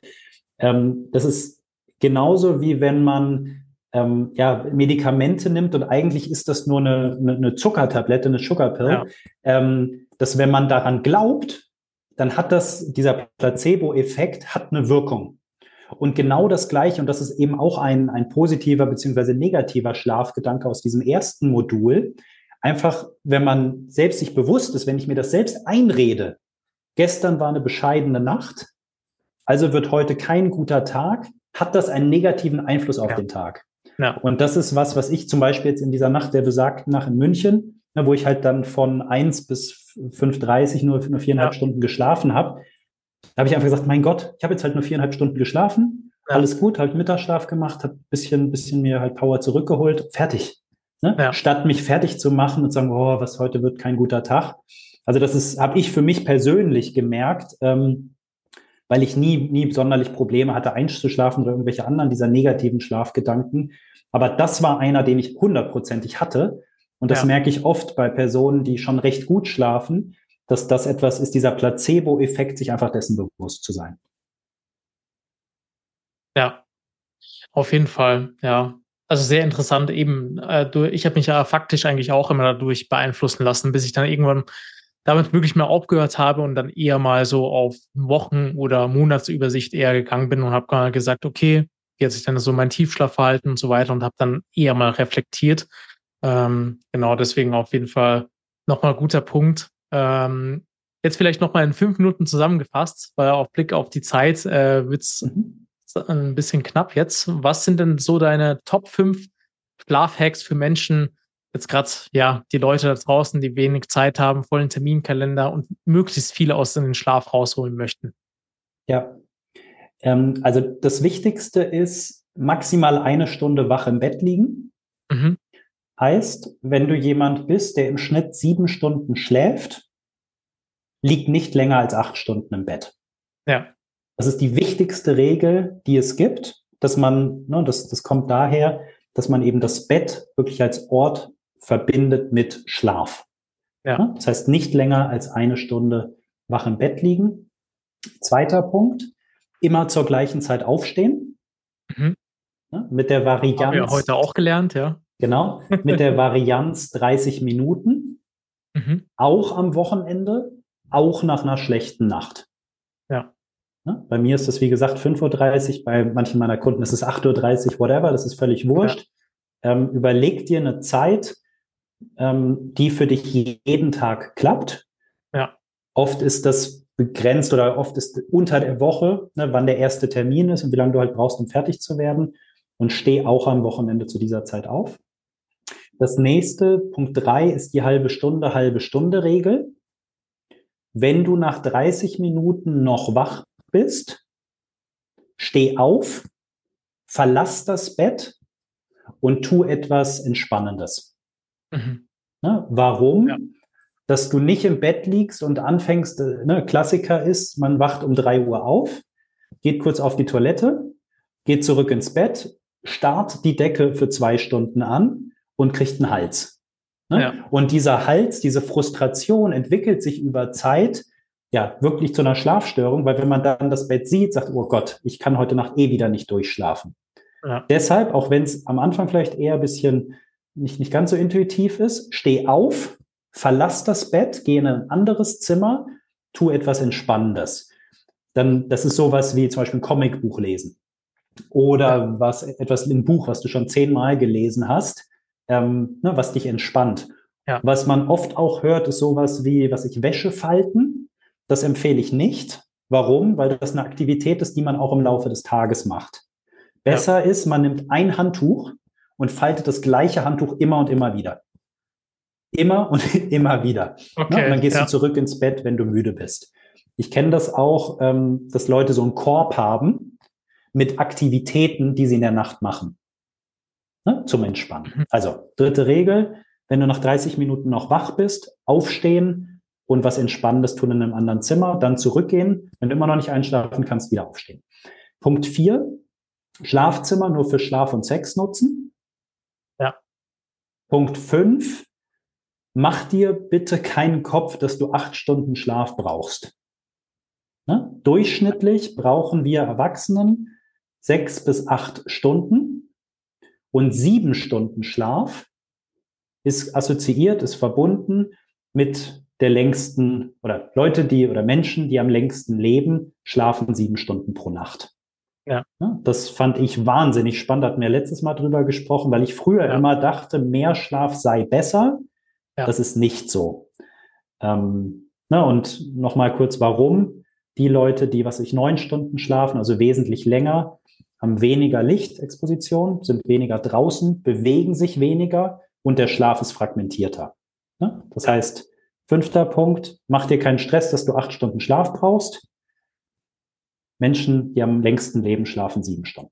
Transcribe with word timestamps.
Ähm, 0.60 1.10
das 1.12 1.26
ist 1.26 1.64
genauso 2.00 2.62
wie 2.62 2.80
wenn 2.80 3.04
man 3.04 3.64
ähm, 3.94 4.32
ja, 4.34 4.66
Medikamente 4.72 5.50
nimmt 5.50 5.74
und 5.74 5.84
eigentlich 5.84 6.30
ist 6.30 6.48
das 6.48 6.68
nur 6.68 6.80
eine, 6.80 7.18
eine, 7.20 7.36
eine 7.36 7.56
Zuckertablette, 7.56 8.30
eine 8.30 8.40
Sugarpill. 8.40 8.90
Ja. 8.90 9.06
Ähm, 9.44 10.08
dass 10.18 10.38
wenn 10.38 10.52
man 10.52 10.68
daran 10.68 11.04
glaubt, 11.04 11.70
dann 12.16 12.36
hat 12.36 12.52
das, 12.52 12.92
dieser 12.94 13.28
Placebo-Effekt 13.38 14.56
hat 14.56 14.72
eine 14.72 14.90
Wirkung. 14.90 15.40
Und 15.98 16.16
genau 16.16 16.48
das 16.48 16.68
Gleiche, 16.68 17.00
und 17.00 17.08
das 17.08 17.22
ist 17.22 17.40
eben 17.40 17.58
auch 17.60 17.78
ein, 17.78 18.10
ein 18.10 18.30
positiver 18.30 18.86
beziehungsweise 18.88 19.34
negativer 19.34 19.94
Schlafgedanke 19.96 20.68
aus 20.68 20.82
diesem 20.82 21.02
ersten 21.02 21.50
Modul. 21.50 22.16
Einfach, 22.60 23.08
wenn 23.24 23.44
man 23.44 23.86
selbst 23.88 24.20
sich 24.20 24.36
bewusst 24.36 24.76
ist, 24.76 24.88
wenn 24.88 24.98
ich 24.98 25.08
mir 25.08 25.16
das 25.16 25.32
selbst 25.32 25.66
einrede, 25.66 26.38
gestern 26.98 27.40
war 27.40 27.48
eine 27.50 27.62
bescheidene 27.62 28.20
Nacht, 28.20 28.68
also 29.46 29.72
wird 29.72 29.92
heute 29.92 30.16
kein 30.16 30.50
guter 30.50 30.84
Tag, 30.84 31.28
hat 31.56 31.74
das 31.74 31.88
einen 31.90 32.10
negativen 32.10 32.60
Einfluss 32.60 33.00
auf 33.00 33.12
Ja. 33.12 33.16
den 33.16 33.28
Tag. 33.30 33.64
ja, 33.98 34.18
Und 34.18 34.42
das 34.42 34.58
ist 34.58 34.76
was, 34.76 34.96
was 34.98 35.10
ich 35.10 35.30
zum 35.30 35.40
Beispiel 35.40 35.72
jetzt 35.72 35.82
in 35.82 35.92
dieser 35.92 36.10
Nacht 36.10 36.34
der 36.34 36.42
besagten 36.42 36.92
Nacht 36.92 37.08
in 37.08 37.16
München, 37.18 37.82
ne, 37.96 38.06
wo 38.06 38.14
ich 38.14 38.26
halt 38.26 38.44
dann 38.46 38.64
von 38.66 39.02
1 39.02 39.48
bis 39.48 39.94
5.30 39.98 40.84
nur, 40.86 41.00
nur 41.08 41.20
viereinhalb 41.20 41.54
Ja. 41.54 41.58
Stunden 41.58 41.80
geschlafen 41.80 42.34
habe. 42.34 42.62
Da 43.36 43.42
habe 43.42 43.50
ich 43.50 43.56
einfach 43.56 43.66
gesagt, 43.70 43.88
mein 43.88 44.04
Gott, 44.04 44.34
ich 44.38 44.44
habe 44.44 44.54
jetzt 44.54 44.64
halt 44.64 44.76
nur 44.76 44.84
viereinhalb 44.84 45.14
Stunden 45.14 45.36
geschlafen, 45.36 46.12
Ja. 46.30 46.36
alles 46.36 46.60
gut, 46.60 46.78
halt 46.78 46.94
Mittagsschlaf 46.94 47.48
gemacht, 47.48 47.84
habe 47.84 47.98
bisschen, 48.10 48.52
bisschen 48.52 48.82
mir 48.82 49.00
halt 49.00 49.16
Power 49.16 49.40
zurückgeholt, 49.40 50.10
fertig. 50.14 50.62
Ne? 51.02 51.30
Statt 51.32 51.66
mich 51.66 51.82
fertig 51.84 52.20
zu 52.20 52.30
machen 52.32 52.64
und 52.64 52.72
sagen, 52.72 52.92
oh, 52.92 53.20
was 53.20 53.40
heute 53.40 53.62
wird 53.64 53.80
kein 53.80 53.96
guter 53.98 54.24
Tag. 54.24 54.56
Also 55.08 55.20
das 55.22 55.34
ist, 55.34 55.58
habe 55.58 55.80
ich 55.80 55.91
für 55.91 56.02
mich 56.02 56.26
persönlich 56.26 56.93
gemerkt, 56.93 57.56
ähm, 57.62 58.15
weil 58.89 59.04
ich 59.04 59.15
nie, 59.17 59.38
nie 59.38 59.72
sonderlich 59.72 60.13
Probleme 60.13 60.54
hatte, 60.54 60.74
einzuschlafen 60.74 61.43
oder 61.43 61.54
irgendwelche 61.54 61.88
anderen 61.88 62.10
dieser 62.10 62.28
negativen 62.28 62.82
Schlafgedanken. 62.82 63.72
Aber 64.12 64.30
das 64.30 64.62
war 64.62 64.80
einer, 64.80 65.04
den 65.04 65.17
ich 65.17 65.38
hundertprozentig 65.39 66.20
hatte. 66.20 66.62
Und 67.00 67.10
das 67.10 67.22
Ja. 67.22 67.26
merke 67.26 67.50
ich 67.50 67.63
oft 67.63 67.96
bei 67.96 68.10
Personen, 68.10 68.63
die 68.65 68.78
schon 68.78 69.00
recht 69.00 69.26
gut 69.28 69.48
schlafen, 69.48 70.15
dass 70.46 70.67
das 70.67 70.86
etwas 70.86 71.20
ist, 71.22 71.34
dieser 71.34 71.52
Placebo-Effekt, 71.52 72.58
sich 72.58 72.72
einfach 72.72 72.91
dessen 72.91 73.15
bewusst 73.15 73.63
zu 73.63 73.72
sein. 73.72 73.98
ja. 76.36 76.63
Auf 77.52 77.74
jeden 77.74 77.88
Fall, 77.88 78.34
ja. 78.41 78.80
Also 79.08 79.24
sehr 79.24 79.43
interessant 79.43 79.89
eben. 79.89 80.38
Äh, 80.38 80.70
du, 80.70 80.86
ich 80.86 81.06
habe 81.06 81.15
mich 81.15 81.28
ja 81.28 81.43
faktisch 81.46 81.86
eigentlich 81.86 82.12
auch 82.12 82.30
immer 82.30 82.43
dadurch 82.43 82.89
beeinflussen 82.89 83.43
lassen, 83.43 83.72
bis 83.72 83.86
ich 83.86 83.93
dann 83.93 84.06
irgendwann 84.06 84.43
damit 85.08 85.32
wirklich 85.32 85.56
mal 85.56 85.63
aufgehört 85.63 86.17
habe 86.17 86.41
und 86.41 86.54
dann 86.56 86.70
eher 86.70 87.00
mal 87.00 87.26
so 87.26 87.48
auf 87.48 87.78
Wochen- 87.93 88.56
oder 88.58 88.89
Monatsübersicht 88.89 89.74
eher 89.74 89.93
gegangen 89.93 90.28
bin 90.28 90.43
und 90.43 90.52
habe 90.52 90.67
mal 90.70 90.91
gesagt, 90.91 91.26
okay, 91.26 91.70
wie 91.98 92.06
hat 92.06 92.12
sich 92.12 92.26
denn 92.26 92.38
so 92.39 92.52
mein 92.52 92.70
Tiefschlafverhalten 92.70 93.52
und 93.52 93.58
so 93.58 93.70
weiter 93.70 93.93
und 93.93 94.04
habe 94.04 94.13
dann 94.17 94.41
eher 94.54 94.74
mal 94.74 94.89
reflektiert. 94.89 95.67
Ähm, 96.24 96.82
genau, 96.91 97.15
deswegen 97.15 97.54
auf 97.54 97.72
jeden 97.72 97.88
Fall 97.88 98.28
nochmal 98.67 98.96
guter 98.96 99.22
Punkt. 99.22 99.70
Ähm, 99.93 100.65
jetzt 101.04 101.15
vielleicht 101.15 101.39
nochmal 101.39 101.63
in 101.63 101.72
fünf 101.72 101.98
Minuten 101.98 102.26
zusammengefasst, 102.26 103.13
weil 103.15 103.30
auf 103.30 103.50
Blick 103.54 103.72
auf 103.72 103.89
die 103.89 104.02
Zeit 104.02 104.46
äh, 104.46 104.89
wird's 104.89 105.22
Mhm. 105.22 105.67
ein 106.10 106.36
bisschen 106.36 106.63
knapp 106.63 106.98
jetzt. 106.98 107.30
Was 107.30 107.63
sind 107.63 107.80
denn 107.80 107.98
so 107.98 108.20
deine 108.20 108.60
Top 108.65 108.89
5 108.89 109.26
Schlafhacks 109.82 110.43
für 110.43 110.56
Menschen, 110.56 111.17
jetzt 111.58 111.67
gerade 111.67 111.89
ja, 112.12 112.43
die 112.52 112.58
Leute 112.58 112.88
da 112.88 112.93
draußen, 112.93 113.41
die 113.41 113.56
wenig 113.56 113.89
Zeit 113.89 114.20
haben, 114.20 114.43
vollen 114.43 114.70
Terminkalender 114.70 115.52
und 115.52 115.67
möglichst 115.86 116.32
viele 116.32 116.56
aus 116.56 116.74
den 116.74 116.93
Schlaf 116.93 117.34
rausholen 117.34 117.76
möchten? 117.76 118.13
Ja. 118.88 119.17
Ähm, 120.02 120.39
also 120.43 120.62
das 120.62 121.04
Wichtigste 121.04 121.63
ist 121.63 122.26
maximal 122.36 123.00
eine 123.00 123.28
Stunde 123.28 123.70
wach 123.70 123.88
im 123.88 124.00
Bett 124.00 124.22
liegen. 124.22 124.72
Mhm. 125.12 125.38
Heißt, 126.00 126.56
wenn 126.62 126.88
du 126.88 126.96
jemand 126.96 127.48
bist, 127.48 127.76
der 127.76 127.89
im 127.89 127.98
Schnitt 127.98 128.36
sieben 128.36 128.67
Stunden 128.67 129.15
schläft, 129.15 129.89
liegt 131.02 131.28
nicht 131.28 131.56
länger 131.56 131.80
als 131.80 131.93
acht 131.93 132.17
Stunden 132.17 132.54
im 132.54 132.65
Bett. 132.65 132.93
Ja, 133.48 133.74
Das 134.17 134.28
ist 134.28 134.41
die 134.41 134.56
wichtigste 134.56 135.17
Regel, 135.17 135.82
die 135.88 135.98
es 135.98 136.15
gibt, 136.15 136.63
dass 136.80 136.98
man, 136.98 137.46
ne, 137.48 137.63
das, 137.63 137.88
das 137.88 138.04
kommt 138.04 138.30
daher, 138.30 138.82
dass 139.13 139.30
man 139.30 139.41
eben 139.41 139.60
das 139.60 139.88
Bett 139.88 140.28
wirklich 140.36 140.62
als 140.62 140.89
Ort 140.91 141.32
verbindet 141.60 142.34
mit 142.34 142.63
Schlaf. 142.65 143.26
Ja. 143.84 144.13
Das 144.15 144.28
heißt, 144.28 144.48
nicht 144.48 144.74
länger 144.74 145.10
als 145.10 145.30
eine 145.30 145.58
Stunde 145.58 146.17
wach 146.48 146.67
im 146.67 146.78
Bett 146.78 147.02
liegen. 147.02 147.52
Zweiter 148.22 148.62
Punkt, 148.62 149.04
immer 149.62 149.88
zur 149.88 150.06
gleichen 150.06 150.41
Zeit 150.41 150.63
aufstehen. 150.63 151.38
Mhm. 151.96 152.15
Mit 152.89 153.10
der 153.10 153.26
haben 153.26 153.43
wir 153.43 153.58
Varianz, 153.58 153.91
heute 153.91 154.15
auch 154.15 154.34
gelernt, 154.34 154.74
ja. 154.74 155.00
genau, 155.20 155.62
mit 155.84 156.00
der 156.00 156.17
Varianz 156.17 156.89
30 156.91 157.41
Minuten, 157.41 158.20
Mhm. 158.76 159.08
auch 159.15 159.58
am 159.58 159.74
Wochenende, 159.74 160.52
auch 160.89 161.24
nach 161.24 161.43
einer 161.43 161.58
schlechten 161.58 162.08
Nacht. 162.08 162.48
Ja. 163.10 163.34
Bei 164.10 164.17
mir 164.17 164.36
ist 164.36 164.48
das, 164.50 164.60
wie 164.60 164.70
gesagt, 164.70 165.00
5.30 165.00 165.80
Uhr, 165.80 165.86
bei 165.86 166.04
manchen 166.04 166.39
meiner 166.39 166.58
Kunden 166.58 166.84
ist 166.84 166.91
es 166.91 167.04
8.30 167.04 167.74
Uhr, 167.74 167.80
whatever, 167.80 168.12
das 168.12 168.26
ist 168.26 168.38
völlig 168.38 168.67
wurscht. 168.67 169.08
Ähm, 169.63 169.89
überleg 169.91 170.46
dir 170.46 170.60
eine 170.60 170.82
Zeit, 170.82 171.38
ähm, 172.18 172.74
die 172.74 172.90
für 172.90 173.08
dich 173.08 173.62
jeden 173.66 173.92
Tag 173.92 174.36
klappt. 174.36 174.88
Ja. 175.34 175.58
Oft 175.94 176.22
ist 176.22 176.46
das 176.46 176.86
begrenzt 176.96 177.54
oder 177.54 177.78
oft 177.78 177.96
ist 177.98 178.20
unter 178.32 178.60
der 178.60 178.80
Woche, 178.80 179.30
ne, 179.36 179.54
wann 179.54 179.68
der 179.68 179.78
erste 179.78 180.10
Termin 180.10 180.50
ist 180.50 180.64
und 180.64 180.72
wie 180.72 180.78
lange 180.78 180.94
du 180.94 181.00
halt 181.00 181.14
brauchst, 181.14 181.40
um 181.40 181.48
fertig 181.48 181.80
zu 181.80 181.98
werden. 181.98 182.36
Und 182.80 182.92
steh 182.92 183.26
auch 183.26 183.48
am 183.48 183.64
Wochenende 183.64 184.06
zu 184.06 184.20
dieser 184.20 184.46
Zeit 184.46 184.68
auf. 184.68 185.00
Das 185.98 186.18
nächste, 186.18 186.78
Punkt 186.78 187.18
drei, 187.18 187.50
ist 187.50 187.74
die 187.74 187.82
halbe 187.82 188.10
Stunde, 188.10 188.54
halbe 188.54 188.80
Stunde 188.80 189.24
Regel. 189.24 189.74
Wenn 190.94 191.24
du 191.24 191.36
nach 191.36 191.60
30 191.62 192.20
Minuten 192.20 192.84
noch 192.84 193.16
wach 193.16 193.46
bist, 193.72 194.26
steh 195.38 195.78
auf, 195.78 196.28
verlass 197.08 197.66
das 197.66 197.96
Bett 197.96 198.36
und 199.20 199.44
tu 199.44 199.64
etwas 199.64 200.20
Entspannendes. 200.20 201.17
Mhm. 201.72 202.08
Ne? 202.42 202.66
Warum? 202.70 203.28
Ja. 203.28 203.38
Dass 204.08 204.30
du 204.30 204.40
nicht 204.40 204.64
im 204.64 204.80
Bett 204.80 205.06
liegst 205.06 205.44
und 205.44 205.60
anfängst, 205.60 206.20
äh, 206.22 206.46
ne, 206.46 206.66
Klassiker 206.66 207.24
ist, 207.24 207.58
man 207.58 207.80
wacht 207.80 208.04
um 208.04 208.16
drei 208.16 208.46
Uhr 208.46 208.64
auf, 208.64 209.02
geht 209.62 209.82
kurz 209.82 210.00
auf 210.00 210.16
die 210.16 210.26
Toilette, 210.26 210.94
geht 211.46 211.66
zurück 211.66 211.92
ins 211.92 212.14
Bett, 212.14 212.58
starrt 212.84 213.44
die 213.44 213.56
Decke 213.56 213.94
für 213.94 214.10
zwei 214.10 214.38
Stunden 214.38 214.82
an 214.82 215.32
und 215.56 215.74
kriegt 215.74 216.02
einen 216.02 216.10
Hals. 216.10 216.62
Ne? 217.10 217.22
Ja. 217.22 217.34
Und 217.50 217.72
dieser 217.72 218.08
Hals, 218.08 218.40
diese 218.40 218.62
Frustration 218.62 219.52
entwickelt 219.52 220.04
sich 220.04 220.22
über 220.22 220.52
Zeit 220.52 221.04
ja 221.52 221.78
wirklich 221.80 222.14
zu 222.14 222.22
einer 222.22 222.36
Schlafstörung, 222.36 223.06
weil 223.06 223.18
wenn 223.18 223.28
man 223.28 223.44
dann 223.44 223.70
das 223.70 223.88
Bett 223.88 224.08
sieht, 224.08 224.34
sagt, 224.34 224.50
oh 224.54 224.68
Gott, 224.68 225.00
ich 225.04 225.20
kann 225.20 225.38
heute 225.38 225.56
Nacht 225.56 225.78
eh 225.78 225.90
wieder 225.90 226.10
nicht 226.10 226.30
durchschlafen. 226.30 226.96
Ja. 227.44 227.66
Deshalb, 227.70 228.14
auch 228.14 228.30
wenn 228.30 228.44
es 228.44 228.68
am 228.68 228.80
Anfang 228.80 229.08
vielleicht 229.08 229.36
eher 229.36 229.56
ein 229.56 229.62
bisschen 229.62 230.16
nicht, 230.58 230.80
nicht 230.80 230.91
ganz 230.91 231.12
so 231.12 231.15
intuitiv 231.15 231.80
ist, 231.80 232.13
steh 232.13 232.48
auf, 232.48 232.98
verlass 233.32 233.84
das 233.84 234.12
Bett, 234.12 234.43
geh 234.46 234.58
in 234.58 234.67
ein 234.67 234.89
anderes 234.89 235.39
Zimmer, 235.39 235.88
tu 236.34 236.50
etwas 236.50 236.82
Entspannendes. 236.82 237.70
Dann, 238.34 238.70
das 238.70 238.86
ist 238.86 238.96
sowas 238.96 239.36
wie 239.36 239.50
zum 239.50 239.62
Beispiel 239.62 239.80
ein 239.80 239.82
Comicbuch 239.82 240.39
lesen. 240.39 240.78
Oder 241.50 242.20
was, 242.20 242.43
etwas, 242.43 242.88
ein 242.88 243.06
Buch, 243.06 243.28
was 243.28 243.41
du 243.41 243.48
schon 243.48 243.67
zehnmal 243.67 244.17
gelesen 244.17 244.67
hast, 244.67 245.08
ähm, 245.48 246.00
ne, 246.02 246.17
was 246.17 246.34
dich 246.34 246.48
entspannt. 246.48 247.08
Ja. 247.48 247.60
Was 247.63 247.86
man 247.88 248.08
oft 248.08 248.36
auch 248.36 248.63
hört, 248.63 248.88
ist 248.88 249.00
sowas 249.00 249.46
wie, 249.46 249.72
was 249.72 249.86
ich 249.86 250.02
Wäsche 250.02 250.32
falten. 250.32 251.10
Das 251.48 251.63
empfehle 251.63 252.00
ich 252.00 252.12
nicht. 252.12 252.63
Warum? 252.89 253.38
Weil 253.38 253.58
das 253.58 253.72
eine 253.72 253.84
Aktivität 253.84 254.41
ist, 254.41 254.58
die 254.58 254.62
man 254.62 254.76
auch 254.76 254.91
im 254.91 255.02
Laufe 255.02 255.30
des 255.30 255.43
Tages 255.43 255.86
macht. 255.86 256.24
Besser 256.84 257.20
ja. 257.24 257.30
ist, 257.30 257.46
man 257.46 257.62
nimmt 257.62 257.86
ein 257.89 258.17
Handtuch 258.17 258.74
und 259.18 259.32
faltet 259.32 259.68
das 259.68 259.82
gleiche 259.82 260.24
Handtuch 260.24 260.58
immer 260.60 260.80
und 260.80 260.90
immer 260.90 261.16
wieder. 261.16 261.42
Immer 262.52 262.92
und 262.92 263.16
immer 263.32 263.64
wieder. 263.64 263.96
Okay, 264.16 264.36
ne? 264.36 264.46
Und 264.46 264.52
dann 264.52 264.62
gehst 264.62 264.78
ja. 264.78 264.84
du 264.84 264.88
zurück 264.88 265.18
ins 265.18 265.40
Bett, 265.40 265.64
wenn 265.64 265.78
du 265.78 265.86
müde 265.86 266.14
bist. 266.14 266.54
Ich 266.96 267.12
kenne 267.12 267.30
das 267.30 267.54
auch, 267.54 268.00
ähm, 268.02 268.48
dass 268.52 268.68
Leute 268.68 268.94
so 268.94 269.04
einen 269.04 269.16
Korb 269.16 269.58
haben 269.58 270.18
mit 270.74 271.00
Aktivitäten, 271.00 271.96
die 271.96 272.08
sie 272.08 272.16
in 272.16 272.22
der 272.22 272.32
Nacht 272.32 272.62
machen. 272.62 272.98
Ne? 274.06 274.24
Zum 274.26 274.44
Entspannen. 274.44 274.94
Mhm. 274.96 275.06
Also, 275.10 275.52
dritte 275.58 275.88
Regel, 275.88 276.44
wenn 276.68 276.80
du 276.80 276.88
nach 276.88 277.00
30 277.00 277.38
Minuten 277.38 277.70
noch 277.70 277.90
wach 277.90 278.16
bist, 278.16 278.58
aufstehen 278.66 279.62
und 279.86 280.04
was 280.04 280.18
Entspannendes 280.18 280.76
tun 280.76 280.92
in 280.92 281.02
einem 281.02 281.14
anderen 281.14 281.42
Zimmer, 281.42 281.78
dann 281.78 281.98
zurückgehen. 281.98 282.72
Wenn 282.80 282.90
du 282.90 282.96
immer 282.96 283.08
noch 283.08 283.16
nicht 283.16 283.32
einschlafen 283.32 283.86
kannst, 283.86 284.12
wieder 284.12 284.28
aufstehen. 284.28 284.64
Punkt 285.20 285.46
vier, 285.46 285.88
Schlafzimmer 286.62 287.30
nur 287.30 287.50
für 287.50 287.60
Schlaf 287.60 287.94
und 287.94 288.06
Sex 288.06 288.36
nutzen. 288.36 288.87
Punkt 290.88 291.17
fünf, 291.17 291.86
mach 292.73 293.06
dir 293.10 293.34
bitte 293.34 293.82
keinen 293.82 294.23
Kopf, 294.23 294.58
dass 294.58 294.78
du 294.78 294.93
acht 294.93 295.15
Stunden 295.15 295.56
Schlaf 295.56 295.97
brauchst. 295.97 296.58
Ne? 297.65 298.00
Durchschnittlich 298.04 298.95
brauchen 298.95 299.43
wir 299.43 299.62
Erwachsenen 299.62 300.58
sechs 301.00 301.43
bis 301.43 301.67
acht 301.67 302.04
Stunden 302.10 302.93
und 303.71 303.91
sieben 303.91 304.34
Stunden 304.34 304.84
Schlaf 304.84 305.47
ist 306.43 306.76
assoziiert, 306.76 307.43
ist 307.43 307.56
verbunden 307.56 308.34
mit 308.73 309.23
der 309.39 309.50
längsten 309.50 310.36
oder 310.41 310.71
Leute, 310.76 311.04
die 311.04 311.28
oder 311.28 311.43
Menschen, 311.43 311.89
die 311.89 312.00
am 312.00 312.10
längsten 312.10 312.60
leben, 312.60 313.15
schlafen 313.23 313.76
sieben 313.76 313.97
Stunden 313.97 314.34
pro 314.34 314.50
Nacht. 314.50 314.97
Ja. 315.48 315.64
Das 316.04 316.30
fand 316.30 316.60
ich 316.60 316.86
wahnsinnig 316.86 317.40
spannend. 317.40 317.66
Hatten 317.66 317.82
wir 317.82 317.90
letztes 317.90 318.22
Mal 318.22 318.34
drüber 318.34 318.64
gesprochen, 318.64 319.12
weil 319.12 319.24
ich 319.24 319.34
früher 319.34 319.66
ja. 319.66 319.76
immer 319.76 319.96
dachte, 319.96 320.40
mehr 320.40 320.76
Schlaf 320.76 321.16
sei 321.16 321.46
besser. 321.46 322.00
Ja. 322.58 322.66
Das 322.66 322.80
ist 322.80 322.98
nicht 322.98 323.30
so. 323.30 323.70
Ähm, 324.42 325.10
na, 325.30 325.44
und 325.44 325.96
nochmal 325.96 326.34
kurz, 326.34 326.60
warum? 326.60 327.24
Die 327.58 327.68
Leute, 327.68 328.08
die, 328.08 328.26
was 328.26 328.40
ich, 328.40 328.54
neun 328.54 328.78
Stunden 328.78 329.18
schlafen, 329.18 329.58
also 329.58 329.80
wesentlich 329.80 330.26
länger, 330.26 330.80
haben 331.20 331.42
weniger 331.42 331.82
Lichtexposition, 331.82 333.04
sind 333.04 333.28
weniger 333.28 333.60
draußen, 333.60 334.22
bewegen 334.22 334.76
sich 334.76 335.00
weniger 335.00 335.62
und 335.82 335.98
der 335.98 336.08
Schlaf 336.08 336.42
ist 336.42 336.52
fragmentierter. 336.52 337.34
Ne? 337.80 338.04
Das 338.14 338.28
heißt, 338.28 338.70
fünfter 339.08 339.46
Punkt, 339.46 339.98
mach 340.08 340.26
dir 340.26 340.40
keinen 340.40 340.60
Stress, 340.60 340.92
dass 340.92 341.06
du 341.06 341.16
acht 341.16 341.34
Stunden 341.34 341.60
Schlaf 341.60 341.94
brauchst. 341.94 342.48
Menschen, 344.00 344.54
die 344.54 344.62
am 344.62 344.82
längsten 344.82 345.22
leben, 345.22 345.46
schlafen 345.46 345.84
sieben 345.84 346.06
Stunden. 346.06 346.32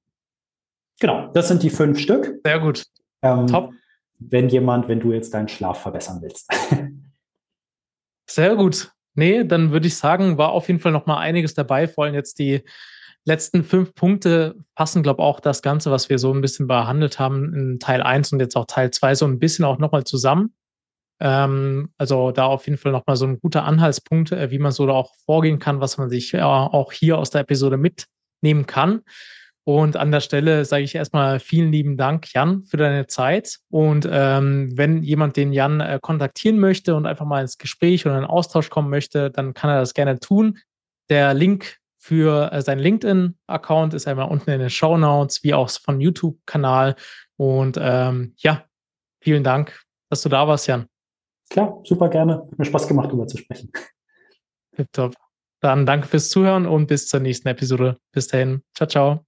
Genau, 0.99 1.31
das 1.33 1.47
sind 1.47 1.63
die 1.63 1.69
fünf 1.69 1.99
Stück. 1.99 2.39
Sehr 2.43 2.59
gut. 2.59 2.85
Ähm, 3.21 3.47
Top. 3.47 3.71
Wenn 4.17 4.49
jemand, 4.49 4.87
wenn 4.87 4.99
du 4.99 5.11
jetzt 5.11 5.33
deinen 5.33 5.49
Schlaf 5.49 5.81
verbessern 5.81 6.21
willst. 6.21 6.49
Sehr 8.29 8.55
gut. 8.55 8.91
Nee, 9.13 9.43
dann 9.43 9.71
würde 9.71 9.87
ich 9.87 9.95
sagen, 9.97 10.37
war 10.37 10.51
auf 10.51 10.67
jeden 10.67 10.79
Fall 10.79 10.91
noch 10.91 11.05
mal 11.05 11.17
einiges 11.17 11.53
dabei. 11.53 11.87
Vor 11.87 12.05
allem 12.05 12.15
jetzt 12.15 12.39
die 12.39 12.61
letzten 13.25 13.63
fünf 13.63 13.93
Punkte 13.93 14.55
passen, 14.75 15.03
glaube 15.03 15.21
ich, 15.21 15.25
auch 15.25 15.39
das 15.39 15.61
Ganze, 15.61 15.91
was 15.91 16.09
wir 16.09 16.19
so 16.19 16.33
ein 16.33 16.41
bisschen 16.41 16.67
behandelt 16.67 17.19
haben 17.19 17.53
in 17.53 17.79
Teil 17.79 18.01
1 18.01 18.31
und 18.33 18.39
jetzt 18.39 18.55
auch 18.55 18.65
Teil 18.65 18.91
2 18.91 19.15
so 19.15 19.25
ein 19.25 19.39
bisschen 19.39 19.65
auch 19.65 19.79
nochmal 19.79 20.03
zusammen. 20.03 20.53
Ähm, 21.19 21.89
also 21.97 22.31
da 22.31 22.45
auf 22.45 22.65
jeden 22.67 22.77
Fall 22.77 22.91
nochmal 22.91 23.15
so 23.15 23.25
ein 23.25 23.39
guter 23.39 23.63
Anhaltspunkt, 23.63 24.31
äh, 24.31 24.51
wie 24.51 24.59
man 24.59 24.71
so 24.71 24.85
da 24.85 24.93
auch 24.93 25.13
vorgehen 25.25 25.59
kann, 25.59 25.79
was 25.79 25.97
man 25.97 26.09
sich 26.09 26.33
äh, 26.33 26.41
auch 26.41 26.91
hier 26.91 27.17
aus 27.17 27.29
der 27.29 27.41
Episode 27.41 27.77
mitnehmen 27.77 28.65
kann. 28.65 29.01
Und 29.67 29.97
an 29.97 30.11
der 30.11 30.19
Stelle 30.19 30.63
sage 30.63 30.83
ich 30.83 30.93
erstmal 30.93 31.39
vielen 31.39 31.71
lieben 31.71 31.97
Dank, 31.97 32.31
Jan, 32.33 32.65
für 32.65 32.77
deine 32.77 33.07
Zeit. 33.07 33.57
Und 33.71 34.07
ähm, 34.09 34.69
wenn 34.75 35.01
jemand 35.01 35.37
den 35.37 35.53
Jan 35.53 35.81
äh, 35.81 35.99
kontaktieren 35.99 36.59
möchte 36.59 36.93
und 36.93 37.07
einfach 37.07 37.25
mal 37.25 37.41
ins 37.41 37.57
Gespräch 37.57 38.05
oder 38.05 38.15
einen 38.15 38.25
Austausch 38.25 38.69
kommen 38.69 38.91
möchte, 38.91 39.31
dann 39.31 39.55
kann 39.55 39.71
er 39.71 39.79
das 39.79 39.95
gerne 39.95 40.19
tun. 40.19 40.59
Der 41.09 41.33
Link 41.33 41.77
für 41.97 42.51
äh, 42.51 42.61
seinen 42.61 42.77
LinkedIn-Account 42.77 43.95
ist 43.95 44.07
einmal 44.07 44.29
unten 44.29 44.51
in 44.51 44.59
den 44.59 44.69
Show 44.69 44.97
Notes, 44.97 45.43
wie 45.43 45.55
auch 45.55 45.71
von 45.71 45.99
YouTube-Kanal. 45.99 46.95
Und 47.35 47.79
ähm, 47.81 48.35
ja, 48.37 48.65
vielen 49.19 49.43
Dank, 49.43 49.81
dass 50.11 50.21
du 50.21 50.29
da 50.29 50.47
warst, 50.47 50.67
Jan. 50.67 50.85
Klar, 51.49 51.81
super 51.83 52.09
gerne. 52.09 52.39
Hat 52.49 52.57
mir 52.57 52.65
Spaß 52.65 52.87
gemacht, 52.87 53.09
darüber 53.09 53.27
zu 53.27 53.37
sprechen. 53.37 53.71
Tipptopp. 54.75 55.15
Dann 55.61 55.85
danke 55.85 56.07
fürs 56.07 56.29
Zuhören 56.29 56.65
und 56.65 56.87
bis 56.87 57.07
zur 57.07 57.19
nächsten 57.19 57.47
Episode. 57.47 57.97
Bis 58.11 58.27
dahin. 58.27 58.61
Ciao, 58.75 58.87
ciao. 58.87 59.24